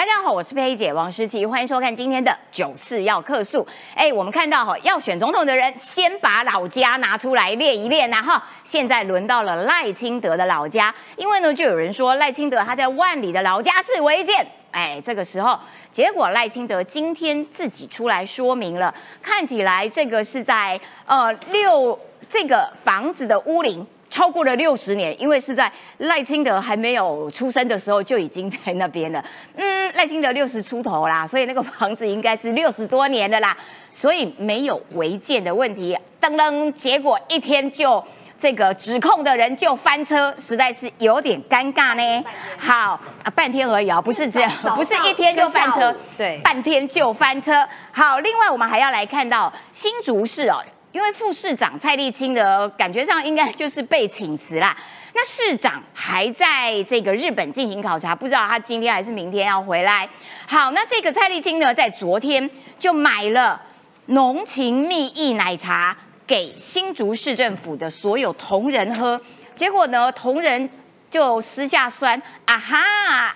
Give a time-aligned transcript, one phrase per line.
[0.00, 3.66] 大家好，我是佩姐王诗琪，欢迎收看今天的九四要客诉。
[3.94, 8.42] 哎，我们看到哈，要选总统的人先把老家拿出来练一练呐哈。
[8.64, 14.46] 现在轮到了赖清德的老家，因为呢，就有人说赖清德他在万里的老家是违建。
[14.70, 15.60] 哎，这个时候，
[15.92, 23.86] 结果赖清德今天自己出来说明了，看起来这个是在呃六这个房子的屋龄。
[24.10, 29.24] 超过了六十年，因为是在赖清德还没有出生的时候就已经在那边了。
[29.54, 33.56] 嗯，赖清德六十出头啦，所以那个房子应该是六十多年的啦，
[33.90, 35.96] 所以没有违建的问题。
[36.20, 38.02] 噔噔，结果一天就
[38.38, 42.24] 这个指控的人就翻车，实在是有点尴尬呢。
[42.58, 47.66] 好啊，半天而已啊，不是这样，不是一天就翻车，对，半天就翻车。
[47.92, 50.60] 好，另外我们还要来看到新竹市哦。
[50.92, 54.76] 因为副市长蔡立青的感觉上应该就是被请辞啦，
[55.14, 60.08] 那市长还在这个日本进行考察，不知道他今天还是明天要回来。
[60.48, 63.60] 好，那这个蔡立青呢，在昨天就买了
[64.06, 69.20] 浓情蜜意奶茶给新竹市政府的所有同仁喝，
[69.54, 70.68] 结果呢，同仁
[71.08, 72.78] 就私下酸啊哈，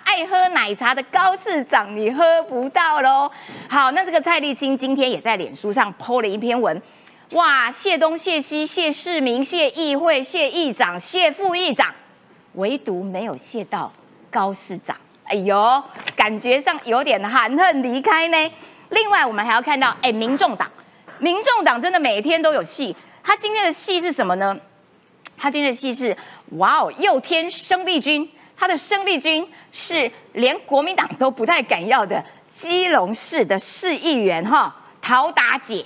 [0.03, 3.31] 爱喝奶茶的高市长你喝不到喽。
[3.69, 6.83] 好，那这个蔡立青今天也在脸书上 po 了一篇文。
[7.35, 7.69] 哇！
[7.69, 11.93] 谢东、谢西、谢市民、谢议会、谢议长、谢副议长，
[12.55, 13.93] 唯独没有谢到
[14.31, 14.97] 高市长。
[15.25, 15.83] 哎呦，
[16.15, 18.53] 感觉上有点含恨离开呢。
[18.91, 20.71] 另外，我们还要看到，哎，民众党，
[21.19, 22.95] 民众党真的每天都有戏。
[23.25, 24.57] 他今天的戏是什么呢？
[25.37, 26.17] 他今天的戏是，
[26.59, 28.31] 哇哦，又添生力军。
[28.57, 35.85] 他的生力军是连国民党都不太敢要的基隆市的市议员哈，陶达姐。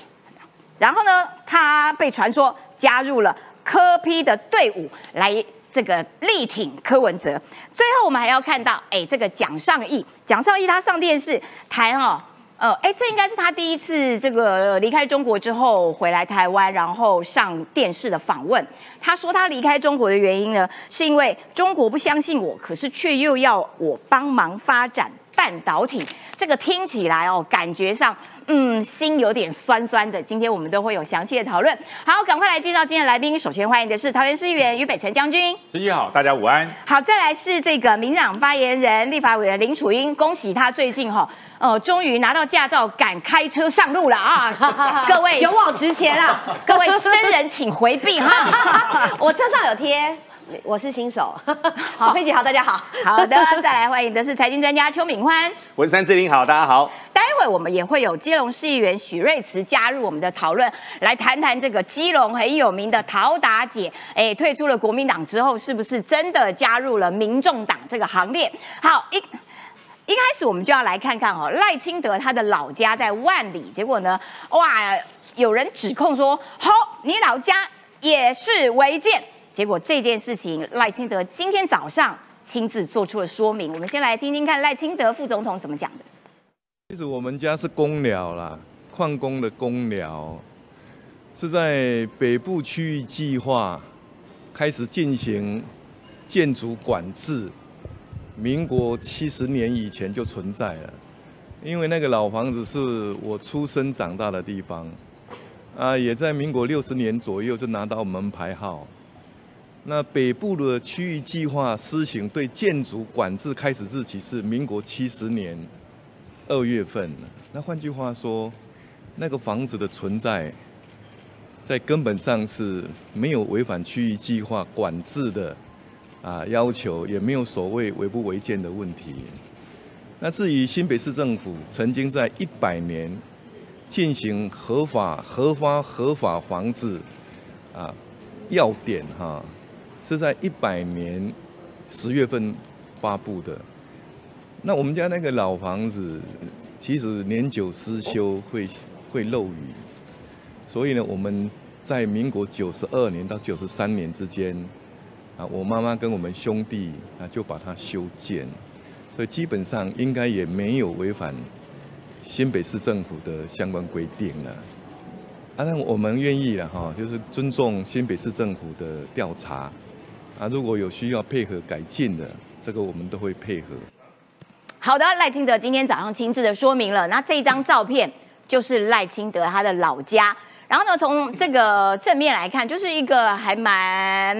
[0.78, 7.40] 然后呢，他被传说加入了柯批的队伍，来这个力挺柯文哲。
[7.72, 12.20] 最后我们还要看到，哎，这个蒋尚义，蒋尚义他上电视谈哦，
[12.56, 18.66] 呃，哎，这应该是他第一次这个离开中国之后回来台湾，然后上电视的访问。
[19.00, 26.04] 他说他离开中国的原因呢，是因为中国不相信我，可是却又要我帮忙发展半导体。
[26.36, 28.16] 这个听起来哦，感觉上。
[28.50, 30.22] 嗯，心有点酸酸的。
[30.22, 31.78] 今天我们都会有详细的讨论。
[32.06, 33.38] 好，赶快来介绍今天的来宾。
[33.38, 35.54] 首先欢迎的是桃园市议员于北辰将军。
[35.70, 36.66] 十一好，大家午安。
[36.86, 40.14] 好，再来是这个民党发言人、立法委员林楚英。
[40.14, 41.28] 恭喜他最近哈，
[41.58, 44.50] 呃，终于拿到驾照，敢开车上路了啊！
[45.06, 46.40] 各位勇往直前啊！
[46.64, 49.10] 各位生人请回避哈。
[49.20, 50.16] 我车上有贴。
[50.62, 51.34] 我是新手，
[51.96, 56.90] 好，佩姐好，大家好，好的，再来欢迎的是财经专家邱敏欢，我是三志玲，好，大家好。
[57.12, 60.70] 待会我们也会有基隆市议员许瑞慈加入我们的讨论，
[61.00, 68.50] 来谈谈这个基隆很有名的陶达姐，哎，退出了国民党之后，是不是真的加入了民众党这个行列？
[68.80, 74.18] 好，一一开始我们就要来看看哦，赖清德他的老家在万里，结果呢，
[74.50, 74.96] 哇，
[75.34, 76.70] 有人指控说，好，
[77.02, 77.68] 你老家
[78.00, 79.22] 也是违建。
[79.58, 83.72] 结果这件事情，赖清德今天早上亲自做出了说明。
[83.72, 86.04] 我们先来听听看赖清德副总统怎么讲的。
[86.90, 88.56] 其实我们家是公寮啦，
[88.88, 90.40] 矿工的公寮，
[91.34, 93.80] 是在北部区域计划
[94.54, 95.60] 开始进行
[96.28, 97.48] 建筑管制，
[98.36, 100.94] 民国七十年以前就存在了。
[101.64, 104.88] 因为那个老房子是我出生长大的地方，
[105.76, 108.86] 啊，也在民国六十年左右就拿到门牌号。
[109.90, 115.58] 那北部的区域计划施行对建筑管制开始日期是民国七十年
[116.46, 117.10] 二月份。
[117.54, 118.52] 那换句话说，
[119.16, 120.52] 那个房子的存在，
[121.64, 122.84] 在根本上是
[123.14, 125.56] 没有违反区域计划管制的
[126.20, 129.14] 啊要求，也没有所谓违不违建的问题。
[130.20, 133.10] 那至于新北市政府曾经在一百年
[133.88, 137.00] 进行合法、合法、合法房子
[137.74, 137.94] 啊
[138.50, 139.42] 要点哈。
[140.02, 141.32] 是在一百年
[141.88, 142.54] 十月份
[143.00, 143.58] 发布的。
[144.62, 146.20] 那我们家那个老房子，
[146.78, 148.66] 其实年久失修会
[149.12, 149.72] 会漏雨，
[150.66, 151.48] 所以呢，我们
[151.80, 154.56] 在民国九十二年到九十三年之间，
[155.36, 156.90] 啊，我妈妈跟我们兄弟
[157.20, 158.48] 啊就把它修建，
[159.14, 161.32] 所以基本上应该也没有违反
[162.20, 164.50] 新北市政府的相关规定了。
[165.56, 169.72] 啊，那我们愿意了哈，就是尊重新北市政府的调查。
[170.38, 172.24] 啊，如果有需要配合改进的，
[172.60, 173.74] 这个我们都会配合。
[174.78, 178.08] 好的，赖清德今天早上亲自的说明了，那这张照片
[178.46, 180.36] 就是赖清德他的老家。
[180.68, 184.36] 然后呢，从这个正面来看，就是一个还蛮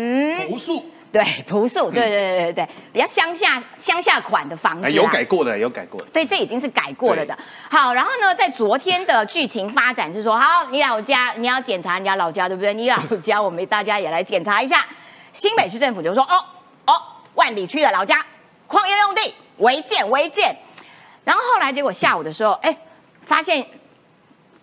[0.47, 6.07] 朴素，对，朴素，对对对对对，比较乡下乡下款的房子、哎，有改过的，有改过的。
[6.13, 7.37] 对，这已经是改过了的。
[7.69, 12.73] 好，然后呢，在昨天的剧情发展是说，好，你老家你要检查人家老家，对不对？
[12.73, 14.87] 你老家，我们大家也来检查一下。
[15.39, 16.45] 新北市政府就说，哦
[16.89, 17.01] 哦，
[17.35, 18.27] 万里区的老家
[18.67, 20.55] 矿业用地违建违建。
[21.23, 22.77] 然后后来结果下午的时候，哎，
[23.23, 23.65] 发现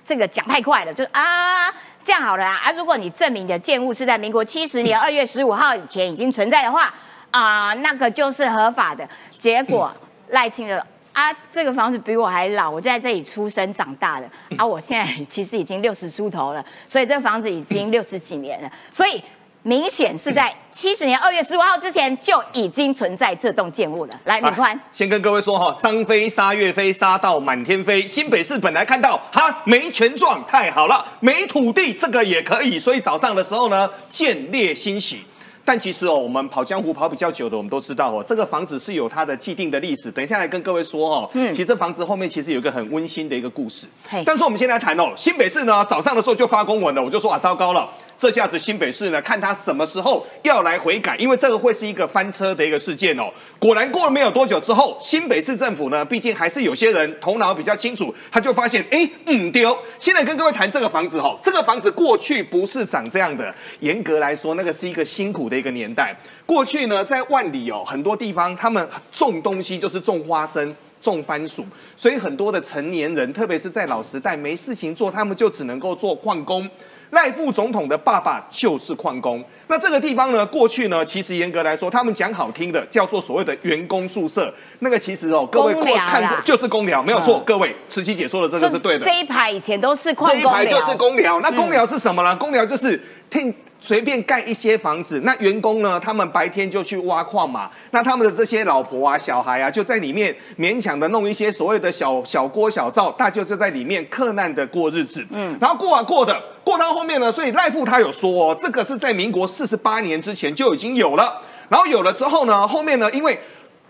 [0.05, 1.73] 这个讲太快了，就啊。
[2.03, 2.71] 这样好了啊！
[2.73, 6.93] 如果你证明的建物是在民国七十年二月十五号以前已经存在的话，
[7.31, 9.07] 啊，那个就是合法的。
[9.39, 9.91] 结果
[10.27, 19.23] 赖清德啊，这个房子比我还老，我就在这里出生长大的啊，我现在其实已经六十出头了，所以这房子已经六十几年了，所以。
[19.67, 24.13] 明显是在七十年二月十五号之前就已经存在这栋建物了。
[24.25, 28.05] 来，敏宽，先跟各位说哈，张飞杀岳飞，杀到满天飞。
[28.05, 35.23] 新北市本来看到哈没权状，太好了，没土地这个也可以，所以早上的时候呢，建烈欣喜。
[35.67, 40.11] 但其实哦，我们跑江湖跑比较久的，我们都知道哦，这个房子是有它的既定的历史。
[40.11, 43.87] 等一下来跟各位说哦，嗯，其实这房子后面其实有一个很温馨的一个故事。
[44.23, 47.89] 但是我们先来谈哦，新北市呢早上的时候就发公文了，我就说啊，糟糕了。
[48.17, 53.29] 这下子新北市呢，看他什么时候要来悔改，因为这个会是一个翻车的一个事件哦。
[53.59, 59.77] 果然过了没有多久之后，新北市政府呢，毕竟还是有些人头脑比较清楚，他就发现，哎，嗯丢。
[59.99, 63.53] 现在跟各位谈这个房子哈，这个房子过去不是长这样的。
[63.81, 66.15] 严格来说，那个是一个辛苦的一个年代。
[66.45, 71.65] 过去呢，在万里哦，很多地方他们种东西就是种花生、种番薯，
[71.97, 76.69] 所以很多的成年人，特别是在老时代没事情做，他们就只能够做矿工。
[77.15, 79.43] 赖副总统的爸爸就是矿工。
[79.67, 84.53] 那这个地方呢，过去呢，其实严格来说，他们讲好听的叫做所谓的员工宿舍。
[84.79, 87.41] 那个其实哦，各位看过就是公寮，没有错。
[87.43, 89.05] 各位，慈禧姐说的这个是对的。
[89.05, 91.39] 这一排以前都是矿工这一排就是公寮。
[91.39, 92.35] 那公寮是什么呢？
[92.35, 93.51] 公寮就是听。
[93.85, 95.99] 随便盖一些房子，那员工呢？
[95.99, 97.69] 他们白天就去挖矿嘛。
[97.91, 105.23] 那他们的这些老婆啊、小孩啊，就在里面勉强的弄一些所谓的小小锅小灶，大家就在里面克难的过日子。
[105.29, 111.39] 嗯，然后过啊过的，过到后面呢，所以赖富他有说，哦，这个是在民国四十八年之前就已经有了。
[111.69, 113.39] 然后有了之后呢，后面呢，因为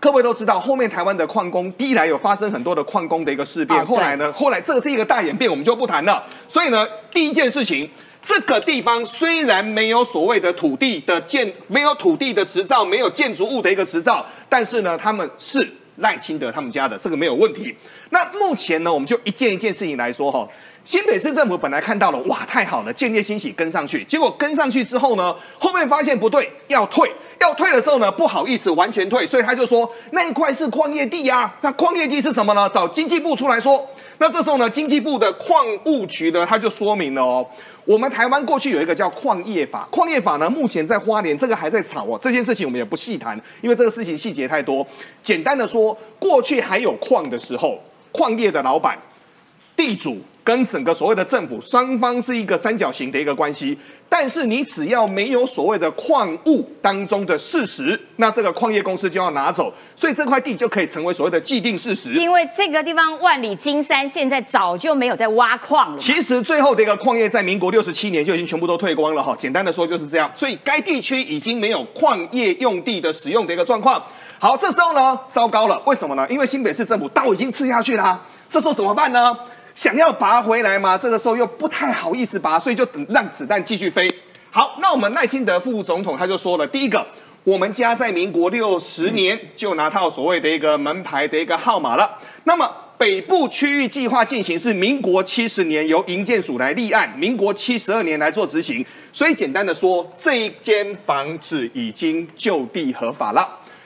[0.01, 6.21] 各位都知道，后面台湾的矿工第一来有发生很多的矿工的一个事变，后来呢，后来这个是一个大演变，我们就不谈了。
[6.50, 7.89] 所以呢，第一件事情。
[8.25, 15.66] 这个地方虽然没有所谓的土地的建，没有土地的执照，没有建筑物的一个执照，但是呢，他们是
[15.98, 17.74] 赖清德他们家的，这个没有问题。
[18.10, 20.48] 那目前呢，我们就一件一件事情来说哈。
[20.83, 31.51] 新北市政府本来看到了，哇，太好了，建业欣喜跟上去，结果跟上去之后呢，后面发现不对，要退，要退的时候呢，不好意思完全退，所以他就说那一块是矿业地呀。
[31.62, 32.69] 那矿业地是什么呢？
[32.72, 33.88] 找经济部出来说。
[34.17, 37.45] 那这时候呢，经济部的矿务局呢，他就说明了哦。
[37.83, 42.17] 我们台湾过去有一个叫矿业法，矿业法呢，目前在花莲这个还在炒哦。
[42.19, 44.85] 这件事情我们也不细谈，因为这个事情细节太多。
[45.21, 47.79] 简单的说，过去还有矿的时候，
[48.12, 48.97] 矿业的老板、
[49.75, 50.19] 地主。
[50.45, 53.75] 跟整个所谓的政府双方是一个三角形的一个关系，
[54.07, 62.13] 但是你只要没有所谓的矿物当中的事实，那这个矿业公司就要拿走，所以这块地就可以成为所谓的既定事实。
[62.13, 65.98] 因为这个地方万里金山现在早就没有在挖矿了。
[65.98, 69.36] 其实最后的一个矿业在民国六十七年就已经全部都退光了哈。
[69.36, 74.00] 简单的说就是这样，所以该地区已经没有矿业用地的使用的一个状况。
[74.38, 76.24] 好，这时候呢，糟糕了，为什么呢？
[76.30, 79.36] 因为新北市政府刀已经刺下去了，这时候怎么办呢？
[79.75, 80.98] 想要拔回来吗？
[80.98, 84.10] 这个时候又不太好意思拔，所以就等让子弹继续飞。
[84.50, 87.05] 好，那我们赖清德副总统他就说了，第一个，
[87.44, 92.10] 我们家在民国六十年就拿到所谓的一个门牌的一个号码了。
[92.46, 92.65] 那么
[92.98, 98.84] 北部区域计划进行是民国七十年由营建署来立案，民国七十二年来做执行。
[99.12, 103.46] 所以简单的说，这一间房子已经就地合法了。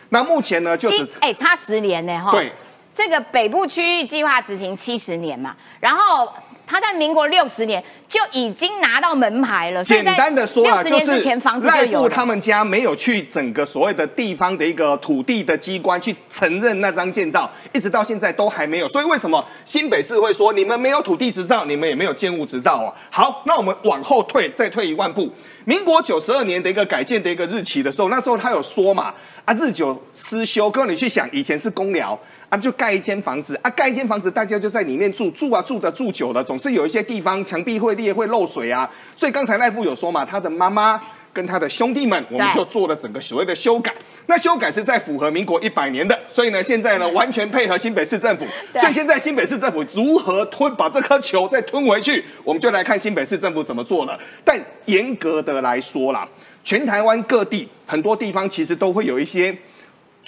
[0.09, 2.31] 那目前呢，就只哎差十年呢哈。
[2.31, 2.51] 对。
[2.99, 6.29] 这个北部区域计划执行七十年嘛，然后
[6.67, 9.81] 他在民国六十年就已经拿到门牌了。
[9.81, 11.23] 简单的说啊，就是
[11.61, 18.89] 赖部他们家没有去整个所谓的地方的一个土地的机关去承认那张建造，一直到现在都还没有。
[18.89, 22.93] 所以为什么新北市会说你们没有土地执照，你们也没有建物执照啊？
[23.09, 29.13] 好，那我们往后退，再退一万步，民国九十二年的一个改建的一个日期的时候，那时候他有说嘛，
[29.45, 32.19] 啊日久失修，哥你去想，以前是公寮。
[32.49, 38.89] 啊，就盖一间房子啊，盖一间房子，大家就在里面住住啊，住的住久了，总是有一些地方墙壁会裂、会漏水啊。
[39.15, 40.99] 所以刚才赖部有说嘛，他的妈妈
[41.31, 43.93] 跟他的兄弟们，我们就做了整个所谓的修改。
[44.25, 48.45] 那修改是在符合民国一百年的，所以呢，现在呢完全配合新北市政府。
[48.79, 54.19] 所以现在新北市政府如何吞把这颗球再吞回去，我们就来看新北市政府怎么做了。
[54.43, 56.27] 但严格的来说啦。
[56.61, 59.57] 全台湾各地很多地方其实都会有一些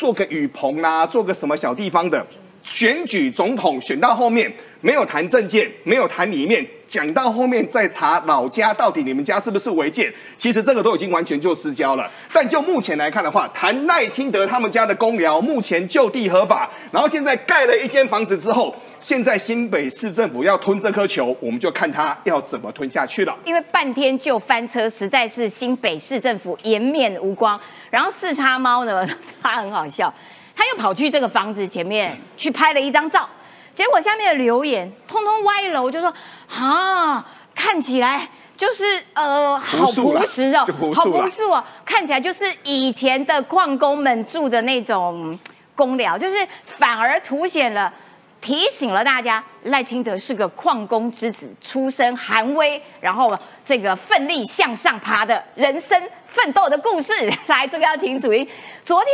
[0.02, 2.26] 做个雨棚啦、做个什么小地方的。
[2.64, 12.10] 选举总统选到后面没有谈政见，没有谈里面，讲到后面再查老家到底你们家是不是违建，其实这个都已经完全就失交了。
[12.34, 23.36] 但就目前来看的话，谈赖清德他们家的公寮目前就地合法，然后现在盖了一间房子之后，现在新北市政府要吞这颗球，我们就看他要怎么吞下去了。
[23.44, 27.60] 因为半天就翻车，实在是新北市政府颜面无光。
[27.90, 29.06] 然后四叉猫呢，
[29.42, 30.14] 它很好笑。
[30.56, 33.28] 他又跑去这个房子前面去拍了一张照，
[33.74, 36.14] 结果下面的留言通通歪楼，就说
[36.48, 40.60] 啊，看起来就是呃，好朴实哦，
[40.94, 45.40] 好朴素哦，看起来就是以前的矿工们住的那种
[45.74, 47.92] 公寮，就是反而凸显了、
[48.42, 57.14] 提醒了大家，赖清德是个矿工之子，出身寒微，然后这个奋力向上爬的人生奋斗的故事。
[57.48, 58.48] 来，这个要请主音，
[58.84, 59.12] 昨天。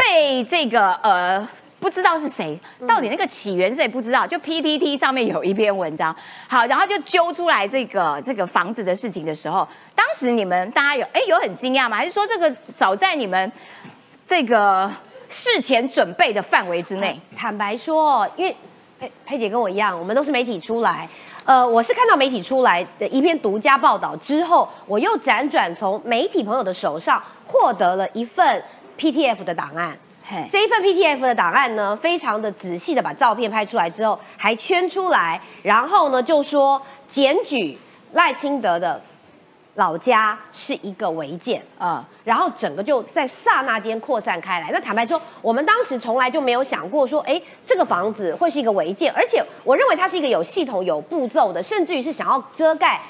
[0.00, 1.46] 被这个呃
[1.80, 2.56] 不知道是谁，
[2.86, 4.24] 到底那个起源谁不知道？
[4.24, 6.14] 就 PTT 上面有一篇文章，
[6.46, 11.96] 好，然后就揪出来这个这个房子的事情的时候，当时你们大家有哎有很惊讶吗？
[11.96, 13.50] 还是说这个早在你们
[14.24, 14.88] 这个
[15.28, 17.20] 事前准备的范围之内？
[17.36, 18.56] 坦白说，因为
[18.98, 21.08] 佩佩姐跟我一样，我们都是媒体出来，
[21.44, 28.62] 呃，我是看到媒体出来的一篇独家报道之后，我又辗转从媒体朋友的手上获得了一份。
[28.98, 29.96] PTF 的档案，
[30.50, 37.78] 这一份 PTF 的档案呢，非常的仔细的把照片拍出来之后，还圈出来，然后呢就说检举
[38.14, 39.00] 赖清德的
[39.78, 44.70] 老家是一个违建啊，然后整个就在刹那间扩散开来。
[44.72, 53.00] 那坦白说，我们当时从来就没有想过说，哎，这个房子会是一个违建，而且我认为它是一个有系统、有步骤的，甚至于是想要遮盖。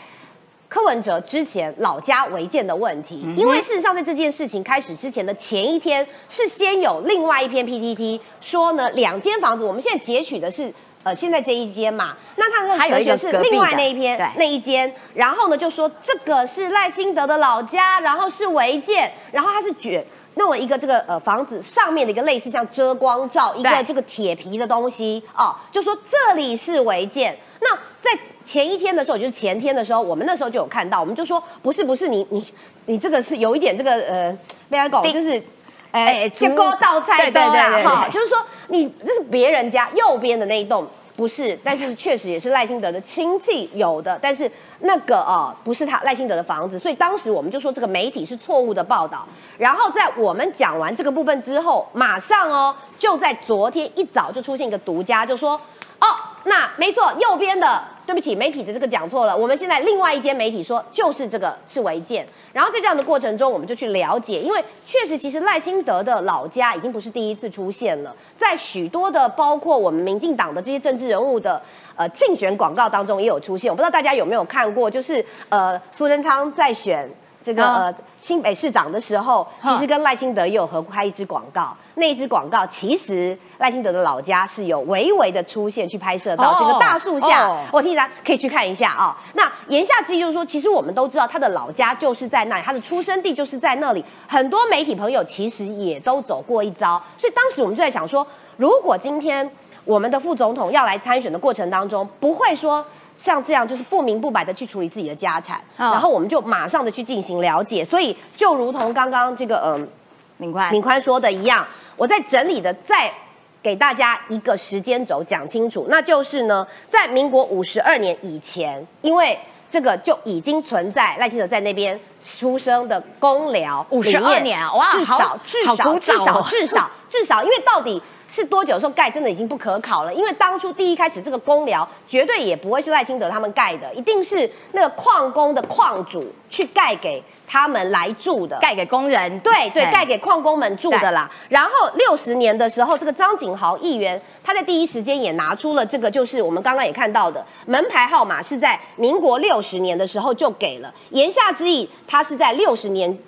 [0.68, 10.70] 柯文哲之前老家违建的问题，因为事实上在这件事情开始之前的前一天，是先有另外一篇 PTT 说呢，两间房子，我们现在截取的是
[11.08, 27.34] 呃现在这一间嘛，那他的哲学是另外那一篇那一间，然后呢就说这个是赖清德的老家，然后是违建，然后他是卷弄了一个这个呃房子上面的一个类似像遮光罩一个这个铁皮的东西哦，就说这里是违建。
[27.60, 28.10] 那在
[28.44, 32.44] 前一天的时候，就是前天的时候，我们那时候就有看到，我们就说不是不是你你
[32.84, 34.38] 你这个是有一点这个呃，
[34.68, 35.42] 被他搞就是，
[35.90, 37.40] 哎，就勾倒菜的
[37.82, 38.38] 哈，就是说
[38.68, 40.86] 你这是别人家右边的那一栋
[41.18, 44.48] 不是，但是确实也是赖清德的亲戚有的，但是
[44.82, 49.26] 那个啊不是他赖清德的房子，所以当时我们就说这个媒体是错误的报道。
[49.58, 55.60] 然后在我们讲完这个部分之后，马上哦就在昨天一早就出现一个独家，就说。
[56.00, 56.06] 哦，
[56.48, 59.36] 那没错，右边的，对不起，媒体的这个讲错了。
[59.36, 71.60] 我们现在另外一间媒体说就是这个是违建，然后在这样的过程中，我们就去了解，因为确实其实赖清德的老家已经不是第一次出现了，在许多的包括我们民进党的这些政治人物的
[71.94, 73.70] 呃竞选广告当中也有出现。
[73.70, 77.08] 我不知道大家有没有看过，就是呃苏贞昌在选。
[77.48, 81.74] 这个呃新北市长的时候，其实跟赖清德也有合拍一支广告。
[81.94, 87.50] 那一支广告其实赖清德的老家是有微微的出现，去拍摄到这个大树下。
[87.72, 89.16] 我提醒大家可以去看一下啊。
[89.32, 94.04] 那言下之意就是说，其实我们都知道他的老家就是在那里，他的出生地就是在那里。
[94.28, 98.26] 很多媒体朋友其实也都走过一遭，所以当时我们就在想说，
[98.58, 99.50] 如果今天
[99.86, 102.84] 我们的副总统要来参选的过程当中，不会说。
[103.18, 107.84] 像这样就是不明不白的去处理自己的家产，然后我们就马上的去进行了解。
[107.84, 109.88] 所以就如同刚刚这个嗯，
[110.37, 113.12] 敏宽敏宽说的一样，我在整理的再
[113.60, 119.37] 给大家一个时间轴讲清楚，那就是呢，在民国五十二年以前，因为
[119.68, 128.00] 这个就已经存在赖清德在那边出生的公寮五十二年哇，至少至少至少至少至少，因为到底。
[128.30, 130.12] 是多久的时候盖，真的已经不可考了。
[130.12, 139.38] 因为当初第一开始这个公寮绝对也不会是赖清德他们盖的，一定是那个矿工的矿主去盖给他们来住的，盖给工人。
[139.40, 141.30] 对对，盖给矿工们住的啦。
[141.49, 150.92] 然后六十年的时候，这个张景豪议员他在第一时间也拿出了这个，就是我们刚刚也看到的门牌号码，是在民国六十年的时候就给了。
[151.11, 153.18] 言下之意，他是在六十年。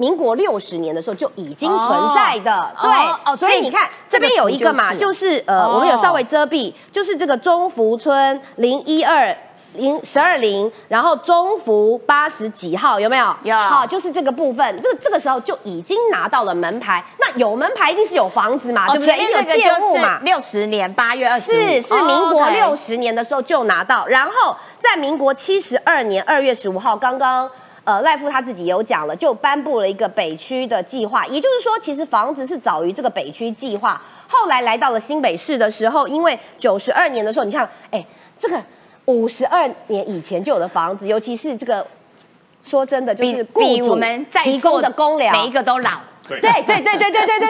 [0.00, 2.90] 民国六十年的时候就已经存在的，对，
[3.26, 9.36] 哦所以你看这边有一个嘛，就是呃，我们有稍微遮蔽，就是这个中福村零一二
[9.74, 13.36] 零十二零，然后中福八十几号有没有？
[13.42, 17.04] 有，好，就是这个部分，这这个时候就已经拿到了门牌。
[17.18, 19.18] 那有门牌一定是有房子嘛，对不对？
[19.30, 20.18] 有建物嘛。
[20.22, 27.50] 六十年八月二十是是民国六十年的时候就拿到，然后在民国七十二年二月十五号刚刚。
[27.90, 38.04] 呃赖夫他自己有讲了，就颁布了一个北区的计划，也就是说，其实房子是早于这个北区计划，后来来到了新北市的时候，因为九十二年的时候，你像哎
[38.38, 38.62] 这个
[39.06, 41.84] 五十二年以前就有的房子，尤其是这个
[42.62, 46.40] 说真的就是雇主们在提供的公粮，每一个都老，对。
[46.40, 47.48] 对对对对对对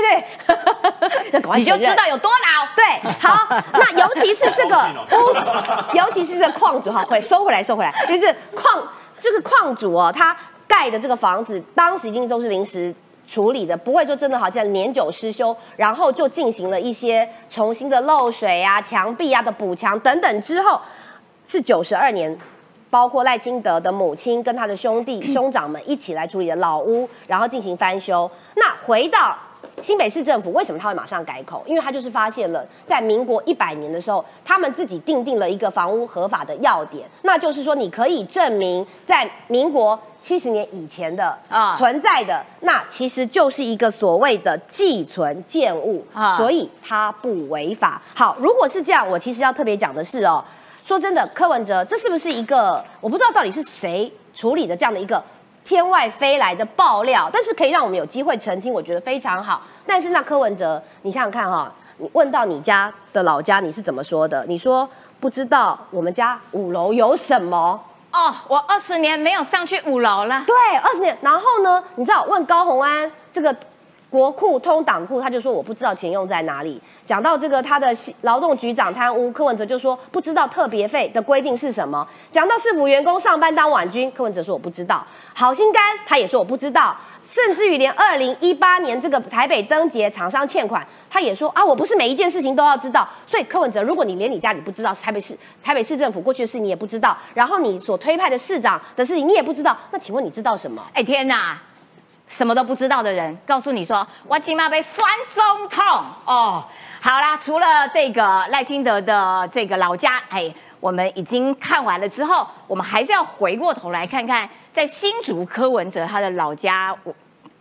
[1.33, 2.61] 对 你就知道有多老。
[2.77, 4.77] 对，好，那尤其是这个
[5.13, 8.83] 屋，尤其是这个矿主哈，会收回来收回来，就是矿
[9.21, 10.37] 这个矿主哦，他
[10.67, 12.95] 盖的这个房子，当时一定都是临时
[13.27, 20.81] 处理的，不会说真的好像年久失修，然后就进行了一些重新的漏水啊、墙壁啊的补墙等等之后，
[21.45, 22.39] 是九十二年。
[22.89, 28.29] 包括赖清德的母亲跟他的兄弟兄长们一起来处理的老屋，然后进行翻修。
[28.57, 29.39] 那回到
[29.83, 31.63] 新北市政府，为什么他会马上改口？
[31.67, 48.01] 因为他就是发现了，在民国一百年的时候，他们自己定定了一个房屋合法的要点，那就是说，你可以证明在民国七十年以前的啊存在的，那其实就是一个所谓的寄存建物，啊所以它不违法。
[48.15, 50.45] 好，如果是这样，我其实要特别讲的是哦，
[50.85, 55.23] 说真的，柯文哲这是不是一个我不知道到底是谁处理的这样的一个
[55.65, 57.31] 天外飞来的爆料？
[57.33, 59.63] 但是可以让我们有机会澄清，我觉得非常好。
[59.87, 64.45] 但是那柯文哲，你想想看哈、你问到你家的老家，你是怎么说的？
[64.47, 64.89] 你说
[65.21, 67.81] 不知道我们家五楼有什么？
[68.13, 70.43] 哦，我二十年没有上去五楼了。
[70.45, 71.17] 对，二十年。
[71.23, 73.55] 然后呢，你知道问高红安这个
[74.11, 76.81] 国库通党库，他就说我不知道钱用在哪里。
[77.07, 82.07] 讲到这个他的劳动局长贪污，柯文哲就说不知道特别费的规定是什么。
[82.31, 85.07] 讲到市府员工上班当晚军，柯文哲说我不知道。
[85.33, 86.97] 好心肝他也说我不知道。
[87.23, 93.07] 甚至于连二零一八年这个台北灯节厂商欠款，他也说啊，我不是每一件事情都要知道。
[93.27, 100.83] 所以柯文哲，如果你连你家你不知道，台北市台北市政府过去的事你也不知道，然后你所推派的市长的事情你也不知道，那请问你知道什么？
[100.95, 101.61] 哎天哪，
[102.31, 105.85] 什么都不知道的人，告诉你说我今妈被酸中痛
[106.25, 106.65] 哦。
[107.01, 117.15] 好啦，除了这个赖清德的这个老家，哎，我们已经看完了之后，我们还是要回过头来看看，在新竹柯文哲他的老家，我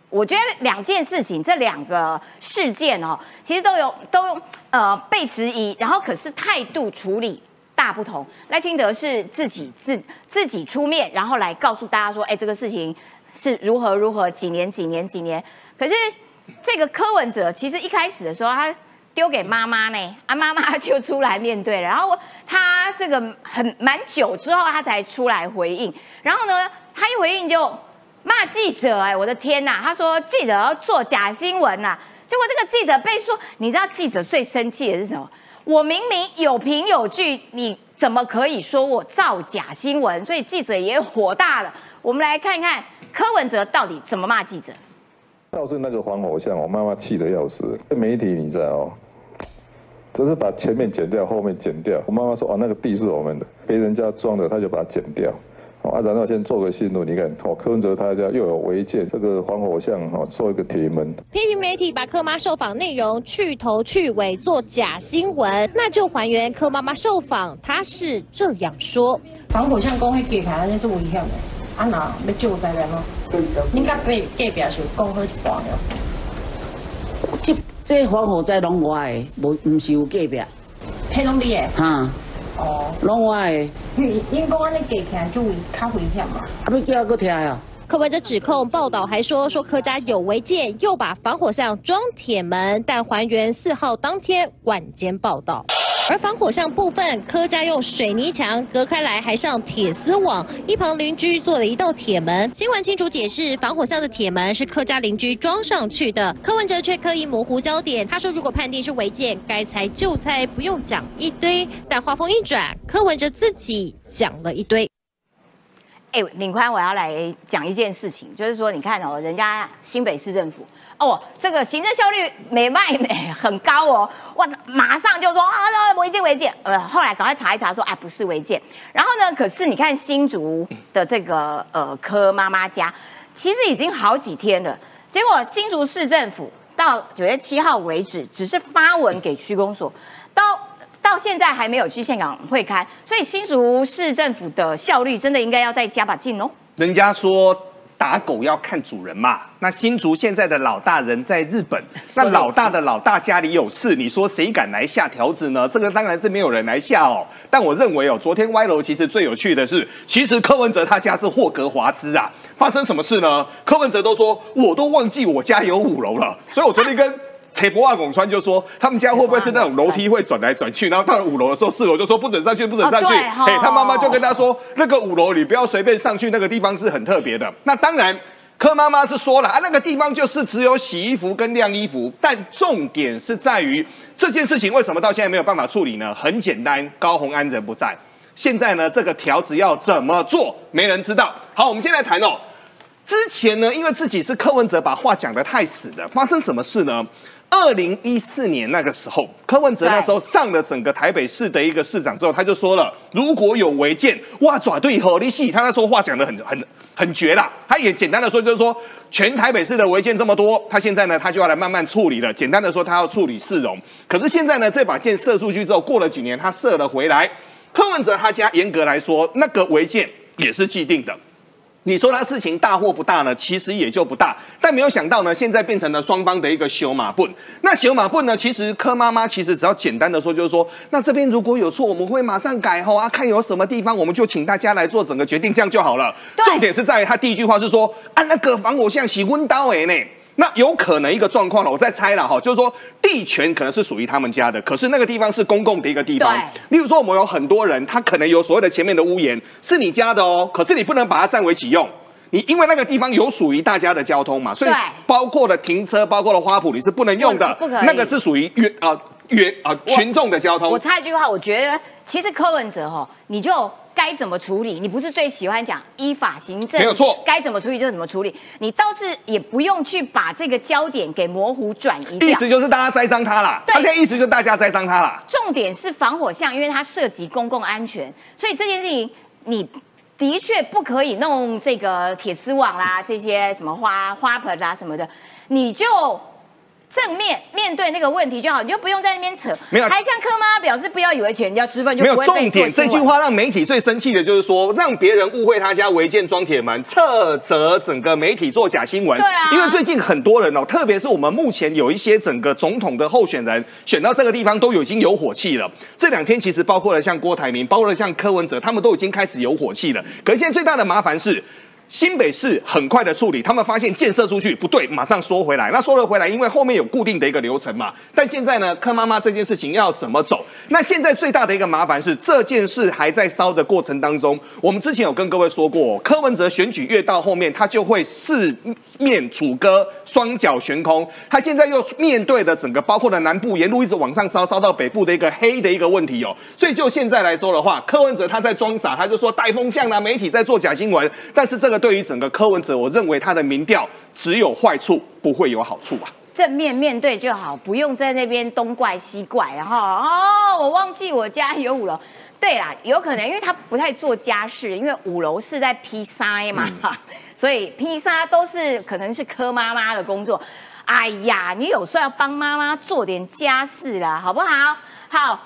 [0.08, 7.42] 我觉得两件事情，这两个事件哦，其实都有都呃被质疑，然后可是态度处理
[7.74, 8.26] 大不同。
[8.48, 12.94] 赖清德是自己自自己出面，然后来告诉大家说，哎，这个事情
[13.34, 15.42] 是如何如何，几年几年几年。
[15.78, 15.94] 可是
[16.62, 18.74] 这个柯文哲其实一开始的时候，他
[19.12, 22.16] 丢给妈妈呢， 啊，妈妈就出来面对了，然后
[22.46, 27.72] 他这个很蛮久之后，他才出来回应，然后呢，他一回应就
[28.22, 35.28] 骂记者，哎，我的天呐，他说记者要做假新闻呐、结果这个记者被说，你知道记者最生气的是什么？
[35.64, 40.24] 我明明有凭有据，你怎么可以说我造假新闻？
[40.24, 41.72] 所以记者也火大了。
[42.02, 42.82] 我们来看看
[43.12, 44.72] 柯文哲到底怎么骂记者。
[45.50, 47.78] 倒是那个黄偶像，我妈妈气得要死。
[47.90, 48.92] 媒体你知道哦，
[50.14, 52.00] 只是把前面剪掉，后面剪掉。
[52.06, 55.32] 我妈妈说：“哦，那个地是我们的，别人家装的，他就把它剪掉。”
[55.82, 69.18] 哦，啊，然后先做个新闻，你看，哦，柯文哲他家又有违建，这个黄偶像哦，做一个铁门，批评媒体把柯妈受访内容去头去尾做假新闻，那就还原柯妈妈受访，她是这样说。
[69.48, 71.30] 防火巷讲迄架起安尼做一样的，
[71.88, 73.02] 啊那要救灾人咯。
[73.74, 75.78] 恁甲隔隔壁是有讲好一半了。
[77.42, 80.42] 这这防火灾拢我的，无毋是有隔壁，
[81.10, 82.08] 迄拢你的，哈，
[82.58, 86.40] 哦，拢我的，因因讲安尼隔起来就会较危险嘛。
[86.64, 87.58] 啊要叫我听啊。
[87.86, 95.64] 柯文哲指控报道还说说柯家有违建，又把防火巷装铁门，但还原四号当天晚间报道。
[96.10, 102.50] 而防火巷部分，柯家用水泥墙隔开来，还上铁丝网，一旁邻居做了一道铁门。
[102.52, 106.36] 新闻清楚解释，防火巷的铁门是柯家邻居装上去的。
[106.42, 111.68] 柯文哲却刻意模糊焦点，他说如果判定是违建，该拆就拆，不用讲一堆。
[111.88, 114.90] 但话锋一转，柯文哲自己讲了一堆。
[116.10, 120.66] 哎，敏宽，我要来讲一件事情，就是说，你看哦，人家新北市政府
[121.00, 128.60] 哦，这个行政效率没卖美 很高哦，哇，马上就说啊，那违建违建，呃，后来赶快查一查说，哎，不是违建。
[128.92, 132.94] 然后呢，可是你看新竹的这个呃柯妈妈家，
[133.34, 134.78] 其实已经好几天了，
[135.10, 139.92] 结果新竹市政府到九月七号为止，只是发文给区公所，
[140.32, 140.42] 到。
[141.02, 146.48] 到现在还没有去现场会刊，所以新竹市政府的效率真的应该要再加把劲哦。
[146.76, 147.56] 人家说
[148.00, 149.42] 打狗要看主人嘛。
[149.58, 151.78] 那新竹现在的老大人在日本，
[152.16, 155.68] 那老大的老大家里有事，你说谁敢来下条子呢？
[155.68, 157.26] 这个当然是没有人来下哦。
[157.50, 162.32] 但我认为哦，昨天歪楼其实最有趣的是，其实柯文哲他家是霍格华兹啊。
[162.56, 163.46] 发生什么事呢？
[163.66, 167.29] 柯文哲都说我都忘记我家有五楼了，所以我昨天跟。
[167.52, 170.88] 扯博二拱川就说，他们家会不会是那种楼梯会转来转去？
[170.88, 173.12] 然后到了五楼的时候，四楼就说不准上去，不准上去。
[173.12, 177.52] 哎，他妈妈就跟他说，那个五楼你不要随便上去，那个地方是很特别的。
[177.64, 178.18] 那当然，
[178.56, 182.12] 柯妈妈是说了啊，那个地方就是只有洗衣服跟晾衣服。
[182.20, 183.84] 但重点是在于
[184.16, 186.14] 这件事情为什么到现在没有办法处理呢？
[186.14, 187.96] 很简单，高鸿安人不在。
[188.36, 191.34] 现在呢，这个条子要怎么做，没人知道。
[191.52, 192.38] 好，我们先来谈哦。
[193.04, 197.04] 之前呢，因为自己是柯文哲，把话讲得太死了，发生什么事呢？
[197.50, 207.50] 二零一四年那个时候，柯文哲那时候上了整个台北市的一个市长之后，他就说了，如果有违建，哇，爪对合力系，他那时候话讲的很很很绝啦。
[207.68, 208.74] 他也简单的说，就是说
[209.10, 212.32] 全台北市的违建这么多，他现在呢，他就要来慢慢处理了。
[212.32, 213.76] 简单的说，他要处理市容。
[214.06, 217.30] 可是现在呢，这把箭射出去之后，过了几年，他射了回来。
[217.72, 221.14] 柯文哲他家严格来说，那个违建也是既定的。
[221.84, 223.34] 你说他事情大或不大呢？
[223.34, 227.28] 其实也就不大，但没有想到呢，现在变成了双方的一个修马棍。
[227.62, 228.36] 那修马棍呢？
[228.36, 236.14] 其实柯妈妈其实只要简单的说，就是说，那这边如果有错，我们会马上改吼啊，看有什么地方，我们就请大家来做整个决定，这样就好了。
[236.44, 239.94] 重点是在于他第一句话是说，啊，那个防火像洗温刀诶呢。
[240.40, 242.72] 那有可能一个状况了，我再猜了哈，就是说
[243.02, 246.34] 地权可能是属于他们家的，可是那个地方是公共的一个地方。
[246.70, 251.86] 例如说，我们有很多人，他可能有所谓的前面的屋檐是你家的哦，可是你不能把它占为己用，
[252.30, 254.70] 你因为那个地方有属于大家的交通嘛，所以
[255.06, 258.98] 包括了停车，包括了花圃，你是不能用的，那个是属于约啊
[259.28, 260.70] 约啊群众的交通。
[260.70, 263.70] 我插一句话，我觉得其实柯文哲哈，你就。
[263.94, 264.80] 该怎么处理？
[264.80, 266.80] 你不是最喜欢讲依法行政？
[266.80, 268.34] 没有错，该怎么处理就怎么处理。
[268.58, 272.18] 你倒是也不用去把这个焦点给模糊转移。
[272.18, 273.62] 意思就是大家栽赃他了。
[273.66, 275.22] 他现在意思就是大家栽赃他了。
[275.28, 279.10] 重点是防火巷，因为它涉及公共安全，所以这件事情
[279.44, 279.68] 你
[280.16, 285.08] 的确不可以弄这个铁丝网啦，这些什么花花盆啦什么的，
[285.48, 285.86] 你就。
[286.92, 289.56] 正面面对那个问题就好，你就不用在那边扯。
[289.70, 292.72] 没有，还像柯妈表示不要以为请人家吃饭就没有重点。
[292.72, 296.96] 这句话让媒体最生气的就是说，让别人误会他家违建装铁门，斥
[297.40, 299.16] 责整个媒体做假新闻。
[299.20, 305.70] 对啊，因为最近很多人哦，特别是我们目前有一些整个总统的候选人选到这个地方都已经有火气了。
[305.96, 310.04] 这两天其实包括了像郭台铭，包括了像柯文哲，他们都已经开始有火气了。
[310.24, 311.42] 可是现在最大的麻烦是。
[311.90, 315.72] 新北市很快的处理，他们发现建设出去不对，马上缩回来。
[315.72, 317.92] 那缩了回来，因为后面有固定的一个流程嘛。
[318.14, 320.46] 但现在呢，柯妈妈这件事情要怎么走？
[320.72, 324.38] 那现在最大的一个麻烦是，这件事还在烧的过程当中。
[324.60, 328.54] 我们之前有跟各位说过，柯文哲选举越到后面，他就会四
[328.98, 331.04] 面楚歌，双脚悬空。
[331.28, 336.32] 他现在又面对的整个包括了南部沿路一直往上烧，烧到北部的一个黑的一个问题哦。
[336.56, 341.10] 所以就现在来说的话，柯文哲他在装傻，他就说带风向啊，媒体在做假新闻。
[341.34, 341.80] 但是这个。
[341.80, 346.12] 对于整个柯文哲，我认为他的民调只有坏处，不会有好处啊。
[346.40, 352.00] 正面面对就好，不用在那边东怪西怪，然后哦，我忘记我家有五楼。
[352.40, 356.66] 对啦，有可能因为他不太做家事，因为五楼是在披沙嘛，
[357.34, 360.40] 所以披沙都是可能是柯妈妈的工作。
[360.86, 364.74] 哎呀，你有时候要帮妈妈做点家事啦，好不好？
[365.10, 365.38] 好，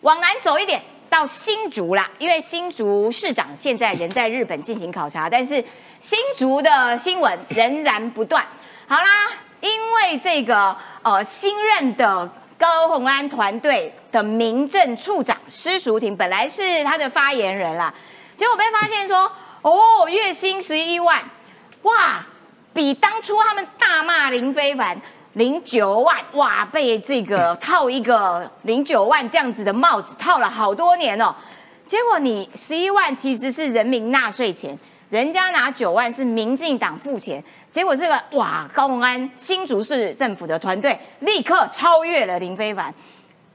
[0.00, 0.82] 往南走一点。
[1.08, 5.64] 到新竹啦，因为新竹市长现在人在日本进行考察，但是
[6.00, 8.44] 新竹的新闻仍然不断。
[8.88, 9.04] 好啦，
[9.60, 17.92] 因为这个呃新任的高鸿安团队的民政处长施淑婷，本来是他的发言人啦，
[18.36, 19.30] 结果被发现说，
[19.62, 21.22] 哦，月薪十一万，
[21.82, 22.24] 哇，
[22.72, 25.00] 比当初他们大骂林非凡。
[25.32, 31.34] 零九万哇，被这个套一个零九万这样子的帽子套了好多年哦。
[31.86, 34.78] 结果你十一万其实是人民纳税钱，
[35.10, 37.44] 人家拿九万是民进党付钱。
[37.76, 42.90] 结果这个哇，高鸿安新竹市政府的团队立刻超越了林非凡。